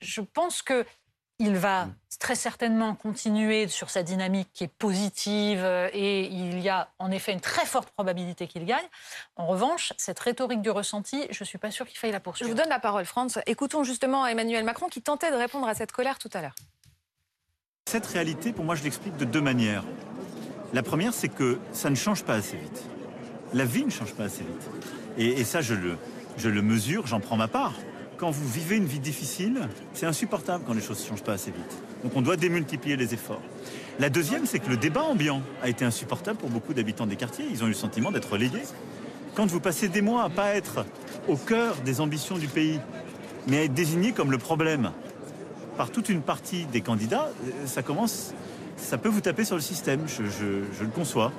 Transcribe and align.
Je 0.00 0.20
pense 0.20 0.62
que 0.62 0.86
il 1.40 1.56
va 1.56 1.88
très 2.20 2.36
certainement 2.36 2.94
continuer 2.94 3.66
sur 3.66 3.90
sa 3.90 4.04
dynamique 4.04 4.48
qui 4.54 4.62
est 4.64 4.72
positive 4.78 5.58
euh, 5.64 5.88
et 5.92 6.26
il 6.26 6.60
y 6.60 6.68
a 6.68 6.90
en 7.00 7.10
effet 7.10 7.32
une 7.32 7.40
très 7.40 7.66
forte 7.66 7.90
probabilité 7.90 8.46
qu'il 8.46 8.64
gagne. 8.64 8.86
En 9.34 9.46
revanche, 9.48 9.92
cette 9.96 10.20
rhétorique 10.20 10.62
du 10.62 10.70
ressenti, 10.70 11.26
je 11.30 11.42
ne 11.42 11.44
suis 11.44 11.58
pas 11.58 11.72
sûre 11.72 11.88
qu'il 11.88 11.98
faille 11.98 12.12
la 12.12 12.18
Je 12.18 12.22
poursuivre. 12.22 12.50
vous 12.50 12.56
donne 12.56 12.68
la 12.68 12.78
parole, 12.78 13.04
France. 13.04 13.40
Écoutons 13.46 13.82
justement 13.82 14.28
Emmanuel 14.28 14.62
Macron 14.64 14.86
qui 14.86 15.02
tentait 15.02 15.32
de 15.32 15.36
répondre 15.36 15.66
à 15.66 15.74
cette 15.74 15.90
colère 15.90 16.20
tout 16.20 16.30
à 16.34 16.40
l'heure. 16.40 16.54
Cette 17.88 18.06
réalité, 18.06 18.52
pour 18.52 18.64
moi, 18.64 18.76
je 18.76 18.84
l'explique 18.84 19.16
de 19.16 19.24
deux 19.24 19.40
manières. 19.40 19.82
La 20.74 20.82
première, 20.82 21.14
c'est 21.14 21.28
que 21.28 21.58
ça 21.72 21.88
ne 21.88 21.94
change 21.94 22.24
pas 22.24 22.34
assez 22.34 22.56
vite. 22.56 22.84
La 23.54 23.64
vie 23.64 23.84
ne 23.84 23.90
change 23.90 24.12
pas 24.12 24.24
assez 24.24 24.42
vite. 24.42 24.68
Et, 25.16 25.42
ça, 25.44 25.60
je 25.60 25.74
le, 25.74 26.62
mesure, 26.62 27.06
j'en 27.06 27.20
prends 27.20 27.36
ma 27.36 27.48
part. 27.48 27.74
Quand 28.18 28.30
vous 28.30 28.46
vivez 28.48 28.76
une 28.76 28.84
vie 28.84 28.98
difficile, 28.98 29.68
c'est 29.94 30.06
insupportable 30.06 30.64
quand 30.66 30.74
les 30.74 30.82
choses 30.82 31.02
ne 31.02 31.08
changent 31.08 31.22
pas 31.22 31.32
assez 31.32 31.50
vite. 31.50 31.82
Donc 32.02 32.16
on 32.16 32.20
doit 32.20 32.36
démultiplier 32.36 32.96
les 32.96 33.14
efforts. 33.14 33.40
La 33.98 34.10
deuxième, 34.10 34.44
c'est 34.44 34.58
que 34.58 34.68
le 34.68 34.76
débat 34.76 35.02
ambiant 35.02 35.40
a 35.62 35.68
été 35.68 35.84
insupportable 35.84 36.38
pour 36.38 36.50
beaucoup 36.50 36.74
d'habitants 36.74 37.06
des 37.06 37.16
quartiers. 37.16 37.46
Ils 37.50 37.62
ont 37.62 37.66
eu 37.66 37.70
le 37.70 37.74
sentiment 37.74 38.12
d'être 38.12 38.32
relégués. 38.32 38.62
Quand 39.34 39.46
vous 39.46 39.60
passez 39.60 39.88
des 39.88 40.02
mois 40.02 40.24
à 40.24 40.30
pas 40.30 40.54
être 40.54 40.84
au 41.28 41.36
cœur 41.36 41.76
des 41.84 42.00
ambitions 42.00 42.38
du 42.38 42.48
pays, 42.48 42.80
mais 43.46 43.58
à 43.58 43.64
être 43.64 43.74
désigné 43.74 44.12
comme 44.12 44.30
le 44.30 44.38
problème 44.38 44.90
par 45.76 45.90
toute 45.90 46.08
une 46.08 46.22
partie 46.22 46.64
des 46.66 46.80
candidats, 46.80 47.30
euh, 47.46 47.66
ça 47.66 47.82
commence, 47.82 48.34
ça 48.78 48.96
peut 48.98 49.08
vous 49.08 49.20
taper 49.20 49.44
sur 49.44 49.56
le 49.56 49.60
système, 49.62 50.06
je, 50.08 50.24
je- 50.24 50.64
je 50.78 50.84
le 50.84 50.90
conçois. 50.90 51.32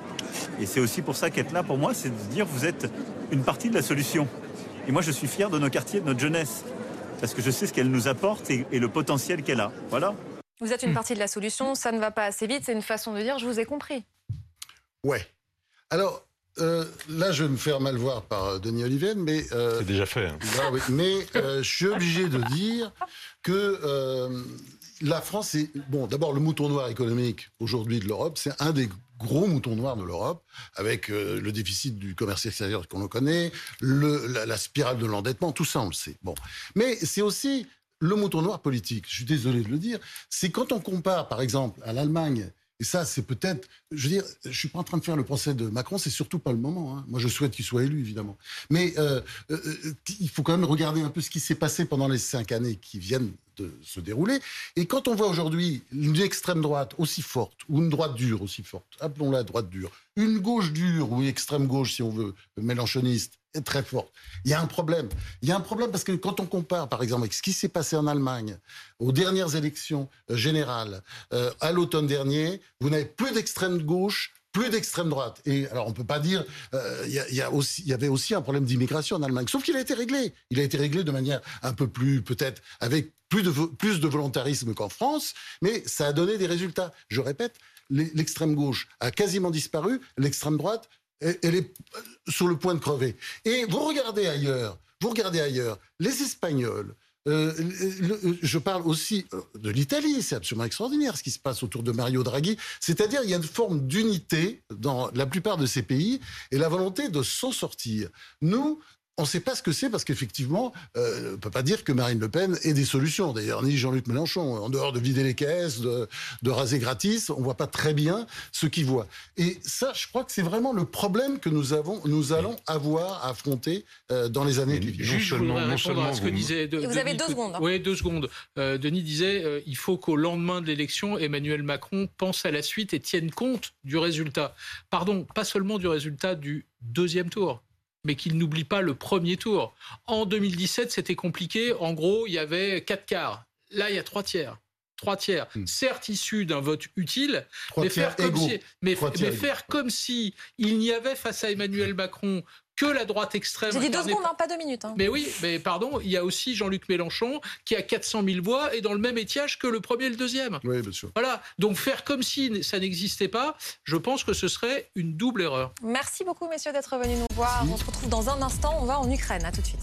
Et 0.60 0.66
c'est 0.66 0.80
aussi 0.80 1.02
pour 1.02 1.16
ça 1.16 1.30
qu'être 1.30 1.52
là, 1.52 1.62
pour 1.62 1.78
moi, 1.78 1.94
c'est 1.94 2.10
de 2.10 2.32
dire 2.32 2.46
vous 2.46 2.64
êtes 2.66 2.90
une 3.32 3.42
partie 3.42 3.70
de 3.70 3.74
la 3.74 3.82
solution. 3.82 4.28
Et 4.86 4.92
moi, 4.92 5.02
je 5.02 5.10
suis 5.10 5.26
fier 5.26 5.50
de 5.50 5.58
nos 5.58 5.70
quartiers, 5.70 6.00
de 6.00 6.06
notre 6.06 6.20
jeunesse, 6.20 6.64
parce 7.20 7.34
que 7.34 7.42
je 7.42 7.50
sais 7.50 7.66
ce 7.66 7.72
qu'elle 7.72 7.90
nous 7.90 8.08
apporte 8.08 8.50
et, 8.50 8.66
et 8.72 8.78
le 8.78 8.88
potentiel 8.88 9.42
qu'elle 9.42 9.60
a. 9.60 9.72
Voilà. 9.90 10.14
Vous 10.60 10.72
êtes 10.72 10.82
une 10.82 10.92
partie 10.94 11.14
de 11.14 11.18
la 11.18 11.28
solution, 11.28 11.74
ça 11.74 11.90
ne 11.92 11.98
va 11.98 12.10
pas 12.10 12.24
assez 12.24 12.46
vite, 12.46 12.62
c'est 12.66 12.72
une 12.72 12.82
façon 12.82 13.14
de 13.14 13.20
dire 13.20 13.38
je 13.38 13.46
vous 13.46 13.58
ai 13.60 13.64
compris. 13.64 14.04
Ouais. 15.04 15.26
Alors, 15.90 16.24
euh, 16.58 16.84
là, 17.08 17.32
je 17.32 17.44
vais 17.44 17.48
me 17.50 17.56
faire 17.56 17.80
mal 17.80 17.96
voir 17.96 18.22
par 18.22 18.44
euh, 18.44 18.58
Denis 18.58 18.84
Olivier, 18.84 19.14
mais... 19.14 19.44
euh, 19.52 19.78
C'est 19.78 19.86
déjà 19.86 20.04
fait. 20.06 20.26
hein. 20.26 20.38
Ah 20.60 20.68
oui, 20.72 20.80
mais 20.90 21.14
euh, 21.36 21.62
je 21.62 21.68
suis 21.76 21.86
obligé 21.86 22.28
de 22.28 22.38
dire 22.52 22.92
que 23.42 23.78
euh, 23.82 24.42
la 25.00 25.20
France 25.20 25.54
est 25.54 25.70
bon. 25.88 26.06
D'abord, 26.06 26.32
le 26.32 26.40
mouton 26.40 26.68
noir 26.68 26.88
économique 26.88 27.48
aujourd'hui 27.58 28.00
de 28.00 28.06
l'Europe, 28.06 28.38
c'est 28.38 28.60
un 28.60 28.72
des 28.72 28.88
gros 29.18 29.46
moutons 29.46 29.76
noirs 29.76 29.96
de 29.96 30.04
l'Europe, 30.04 30.44
avec 30.76 31.10
euh, 31.10 31.40
le 31.40 31.52
déficit 31.52 31.98
du 31.98 32.14
commerce 32.14 32.46
extérieur 32.46 32.88
qu'on 32.88 33.00
le 33.00 33.08
connaît, 33.08 33.52
la, 33.80 34.46
la 34.46 34.56
spirale 34.56 34.98
de 34.98 35.06
l'endettement, 35.06 35.52
tout 35.52 35.64
ça 35.64 35.80
on 35.80 35.88
le 35.88 35.92
sait. 35.92 36.16
Bon, 36.22 36.34
mais 36.74 36.96
c'est 36.96 37.22
aussi 37.22 37.66
le 38.00 38.16
mouton 38.16 38.42
noir 38.42 38.60
politique. 38.62 39.04
Je 39.08 39.16
suis 39.16 39.24
désolé 39.24 39.62
de 39.62 39.68
le 39.68 39.78
dire. 39.78 39.98
C'est 40.30 40.50
quand 40.50 40.72
on 40.72 40.80
compare, 40.80 41.28
par 41.28 41.42
exemple, 41.42 41.80
à 41.84 41.92
l'Allemagne. 41.92 42.50
Et 42.80 42.84
ça, 42.84 43.04
c'est 43.04 43.22
peut-être. 43.22 43.68
Je 43.92 44.08
veux 44.08 44.14
dire, 44.14 44.24
je 44.44 44.58
suis 44.58 44.68
pas 44.68 44.78
en 44.78 44.84
train 44.84 44.96
de 44.98 45.04
faire 45.04 45.16
le 45.16 45.24
procès 45.24 45.54
de 45.54 45.68
Macron. 45.68 45.98
C'est 45.98 46.10
surtout 46.10 46.38
pas 46.38 46.50
le 46.52 46.58
moment. 46.58 46.96
hein. 46.96 47.04
Moi, 47.08 47.20
je 47.20 47.28
souhaite 47.28 47.52
qu'il 47.52 47.64
soit 47.64 47.84
élu, 47.84 48.00
évidemment. 48.00 48.38
Mais 48.70 48.94
euh, 48.98 49.20
euh, 49.50 49.58
euh, 49.66 49.94
il 50.18 50.30
faut 50.30 50.42
quand 50.42 50.56
même 50.56 50.64
regarder 50.64 51.02
un 51.02 51.10
peu 51.10 51.20
ce 51.20 51.30
qui 51.30 51.40
s'est 51.40 51.54
passé 51.54 51.84
pendant 51.84 52.08
les 52.08 52.18
cinq 52.18 52.52
années 52.52 52.76
qui 52.76 52.98
viennent 52.98 53.32
de 53.58 53.70
se 53.82 54.00
dérouler. 54.00 54.38
Et 54.76 54.86
quand 54.86 55.08
on 55.08 55.14
voit 55.14 55.28
aujourd'hui 55.28 55.82
une 55.92 56.16
extrême 56.16 56.62
droite 56.62 56.94
aussi 56.96 57.20
forte, 57.20 57.58
ou 57.68 57.78
une 57.80 57.90
droite 57.90 58.14
dure 58.14 58.40
aussi 58.42 58.62
forte, 58.62 58.86
appelons-la 59.00 59.42
droite 59.42 59.68
dure, 59.68 59.90
une 60.16 60.38
gauche 60.38 60.72
dure 60.72 61.12
ou 61.12 61.22
extrême 61.22 61.66
gauche, 61.66 61.94
si 61.94 62.02
on 62.02 62.10
veut, 62.10 62.34
mélanchoniste, 62.56 63.39
très 63.64 63.82
forte, 63.82 64.12
il 64.44 64.50
y 64.50 64.54
a 64.54 64.60
un 64.60 64.66
problème. 64.66 65.08
Il 65.42 65.48
y 65.48 65.52
a 65.52 65.56
un 65.56 65.60
problème 65.60 65.90
parce 65.90 66.04
que 66.04 66.12
quand 66.12 66.40
on 66.40 66.46
compare, 66.46 66.88
par 66.88 67.02
exemple, 67.02 67.22
avec 67.22 67.34
ce 67.34 67.42
qui 67.42 67.52
s'est 67.52 67.68
passé 67.68 67.96
en 67.96 68.06
Allemagne, 68.06 68.58
aux 68.98 69.12
dernières 69.12 69.56
élections 69.56 70.08
euh, 70.30 70.36
générales, 70.36 71.02
euh, 71.32 71.50
à 71.60 71.72
l'automne 71.72 72.06
dernier, 72.06 72.60
vous 72.80 72.90
n'avez 72.90 73.04
plus 73.04 73.32
d'extrême 73.32 73.82
gauche, 73.82 74.32
plus 74.52 74.70
d'extrême 74.70 75.08
droite. 75.08 75.40
Et 75.46 75.68
alors, 75.68 75.86
on 75.86 75.92
peut 75.92 76.04
pas 76.04 76.18
dire, 76.18 76.44
euh, 76.74 77.04
il 77.06 77.12
y, 77.12 77.88
y 77.88 77.92
avait 77.92 78.08
aussi 78.08 78.34
un 78.34 78.42
problème 78.42 78.64
d'immigration 78.64 79.16
en 79.16 79.22
Allemagne. 79.22 79.46
Sauf 79.48 79.62
qu'il 79.62 79.76
a 79.76 79.80
été 79.80 79.94
réglé. 79.94 80.34
Il 80.50 80.58
a 80.60 80.62
été 80.62 80.76
réglé 80.76 81.04
de 81.04 81.10
manière 81.10 81.40
un 81.62 81.72
peu 81.72 81.88
plus, 81.88 82.22
peut-être, 82.22 82.62
avec 82.80 83.12
plus 83.28 83.42
de, 83.42 83.50
plus 83.50 84.00
de 84.00 84.08
volontarisme 84.08 84.74
qu'en 84.74 84.88
France, 84.88 85.34
mais 85.62 85.82
ça 85.86 86.08
a 86.08 86.12
donné 86.12 86.36
des 86.36 86.46
résultats. 86.46 86.92
Je 87.08 87.20
répète, 87.20 87.54
l'extrême 87.90 88.54
gauche 88.54 88.88
a 89.00 89.10
quasiment 89.10 89.50
disparu, 89.50 90.00
l'extrême 90.18 90.56
droite, 90.56 90.88
elle 91.20 91.54
est 91.54 91.72
euh, 91.96 92.00
sur 92.28 92.46
le 92.48 92.56
point 92.58 92.74
de 92.74 92.80
crever. 92.80 93.16
Et 93.44 93.64
vous 93.66 93.80
regardez 93.80 94.26
ailleurs, 94.26 94.78
vous 95.00 95.10
regardez 95.10 95.40
ailleurs, 95.40 95.78
les 95.98 96.22
Espagnols, 96.22 96.94
euh, 97.28 97.52
le- 98.00 98.38
je 98.40 98.58
parle 98.58 98.82
aussi 98.86 99.26
euh, 99.34 99.40
de 99.58 99.70
l'Italie, 99.70 100.22
c'est 100.22 100.36
absolument 100.36 100.64
extraordinaire 100.64 101.16
ce 101.18 101.22
qui 101.22 101.30
se 101.30 101.38
passe 101.38 101.62
autour 101.62 101.82
de 101.82 101.92
Mario 101.92 102.22
Draghi. 102.22 102.56
C'est-à-dire, 102.80 103.20
il 103.24 103.30
y 103.30 103.34
a 103.34 103.36
une 103.36 103.42
forme 103.42 103.86
d'unité 103.86 104.62
dans 104.74 105.10
la 105.12 105.26
plupart 105.26 105.58
de 105.58 105.66
ces 105.66 105.82
pays 105.82 106.20
et 106.50 106.56
la 106.58 106.68
volonté 106.70 107.10
de 107.10 107.22
s'en 107.22 107.52
sortir. 107.52 108.08
Nous, 108.40 108.80
on 109.20 109.24
ne 109.24 109.28
sait 109.28 109.40
pas 109.40 109.54
ce 109.54 109.62
que 109.62 109.72
c'est 109.72 109.90
parce 109.90 110.04
qu'effectivement, 110.04 110.72
euh, 110.96 111.28
on 111.28 111.30
ne 111.32 111.36
peut 111.36 111.50
pas 111.50 111.62
dire 111.62 111.84
que 111.84 111.92
Marine 111.92 112.18
Le 112.18 112.28
Pen 112.28 112.58
ait 112.64 112.72
des 112.72 112.84
solutions. 112.84 113.32
D'ailleurs, 113.32 113.62
ni 113.62 113.76
Jean-Luc 113.76 114.06
Mélenchon, 114.06 114.40
en 114.56 114.68
dehors 114.70 114.92
de 114.92 114.98
vider 114.98 115.22
les 115.22 115.34
caisses, 115.34 115.80
de, 115.80 116.08
de 116.42 116.50
raser 116.50 116.78
gratis, 116.78 117.30
on 117.30 117.40
voit 117.42 117.56
pas 117.56 117.66
très 117.66 117.94
bien 117.94 118.26
ce 118.52 118.66
qu'il 118.66 118.86
voit. 118.86 119.06
Et 119.36 119.58
ça, 119.62 119.92
je 119.94 120.08
crois 120.08 120.24
que 120.24 120.32
c'est 120.32 120.42
vraiment 120.42 120.72
le 120.72 120.84
problème 120.84 121.38
que 121.38 121.48
nous 121.48 121.72
avons, 121.72 122.00
nous 122.06 122.32
allons 122.32 122.56
avoir 122.66 123.24
à 123.24 123.28
affronter 123.30 123.84
euh, 124.10 124.28
dans 124.28 124.44
les 124.44 124.58
années 124.58 124.80
qui 124.80 124.90
viennent. 124.90 125.12
non 125.18 125.20
seulement- 125.20 125.54
voudrais 125.54 125.68
non 125.68 125.76
seulement 125.76 126.04
à 126.08 126.12
ce 126.14 126.20
que 126.20 126.26
vous- 126.28 126.32
disait 126.34 126.66
de- 126.66 126.78
vous 126.78 126.86
Denis 126.86 126.98
avez 126.98 127.14
deux 127.14 127.24
tout- 127.26 127.30
secondes. 127.32 127.56
Oui, 127.60 127.78
deux 127.78 127.96
secondes. 127.96 128.28
Euh, 128.58 128.78
Denis 128.78 129.02
disait 129.02 129.44
euh, 129.44 129.60
il 129.66 129.76
faut 129.76 129.98
qu'au 129.98 130.16
lendemain 130.16 130.60
de 130.60 130.66
l'élection, 130.66 131.18
Emmanuel 131.18 131.62
Macron 131.62 132.08
pense 132.16 132.44
à 132.46 132.50
la 132.50 132.62
suite 132.62 132.94
et 132.94 133.00
tienne 133.00 133.30
compte 133.30 133.72
du 133.84 133.98
résultat. 133.98 134.54
Pardon, 134.88 135.26
pas 135.34 135.44
seulement 135.44 135.78
du 135.78 135.86
résultat 135.88 136.34
du 136.34 136.66
deuxième 136.80 137.28
tour 137.28 137.62
mais 138.04 138.14
qu'il 138.14 138.36
n'oublie 138.36 138.64
pas 138.64 138.80
le 138.82 138.94
premier 138.94 139.36
tour. 139.36 139.74
En 140.06 140.26
2017, 140.26 140.90
c'était 140.90 141.14
compliqué. 141.14 141.72
En 141.74 141.92
gros, 141.92 142.26
il 142.26 142.32
y 142.32 142.38
avait 142.38 142.82
quatre 142.84 143.06
quarts. 143.06 143.44
Là, 143.70 143.90
il 143.90 143.96
y 143.96 143.98
a 143.98 144.02
trois 144.02 144.22
tiers. 144.22 144.58
Trois 144.96 145.16
tiers, 145.16 145.46
Hmm. 145.54 145.64
certes 145.66 146.10
issus 146.10 146.44
d'un 146.44 146.60
vote 146.60 146.84
utile, 146.94 147.46
mais 147.78 147.88
faire 147.88 148.16
comme 148.16 148.36
si, 148.36 148.60
mais, 148.82 148.96
mais 149.18 149.32
faire 149.32 149.66
comme 149.66 149.88
si 149.88 150.34
il 150.58 150.76
n'y 150.76 150.92
avait 150.92 151.16
face 151.16 151.42
à 151.42 151.50
Emmanuel 151.50 151.94
Macron 151.94 152.42
que 152.80 152.86
la 152.86 153.04
droite 153.04 153.34
extrême. 153.34 153.72
J'ai 153.72 153.78
dit 153.80 153.90
deux 153.90 154.02
secondes, 154.02 154.22
par- 154.22 154.32
hein, 154.32 154.34
pas 154.38 154.46
deux 154.46 154.56
minutes. 154.56 154.86
hein. 154.86 154.94
mais 154.96 155.08
oui, 155.08 155.28
mais 155.42 155.58
pardon, 155.58 156.00
il 156.00 156.08
y 156.08 156.16
a 156.16 156.24
aussi 156.24 156.54
Jean-Luc 156.54 156.88
Mélenchon 156.88 157.40
qui 157.66 157.76
a 157.76 157.82
400 157.82 158.22
000 158.24 158.42
voix 158.42 158.74
et 158.74 158.80
dans 158.80 158.94
le 158.94 158.98
même 158.98 159.18
étiage 159.18 159.58
que 159.58 159.66
le 159.66 159.80
premier 159.80 160.06
et 160.06 160.08
le 160.10 160.16
deuxième. 160.16 160.58
Oui, 160.64 160.80
bien 160.80 160.92
sûr. 160.92 161.10
Voilà. 161.14 161.42
Donc 161.58 161.76
faire 161.76 162.04
comme 162.04 162.22
si 162.22 162.64
ça 162.64 162.78
n'existait 162.78 163.28
pas, 163.28 163.54
je 163.84 163.96
pense 163.96 164.24
que 164.24 164.32
ce 164.32 164.48
serait 164.48 164.90
une 164.94 165.14
double 165.16 165.42
erreur. 165.42 165.74
Merci 165.82 166.24
beaucoup, 166.24 166.48
messieurs, 166.48 166.72
d'être 166.72 166.96
venus 166.96 167.18
nous 167.18 167.36
voir. 167.36 167.64
On 167.70 167.76
se 167.76 167.84
retrouve 167.84 168.08
dans 168.08 168.30
un 168.30 168.40
instant. 168.40 168.78
On 168.80 168.86
va 168.86 168.98
en 168.98 169.10
Ukraine. 169.10 169.44
À 169.44 169.52
tout 169.52 169.60
de 169.60 169.66
suite. 169.66 169.80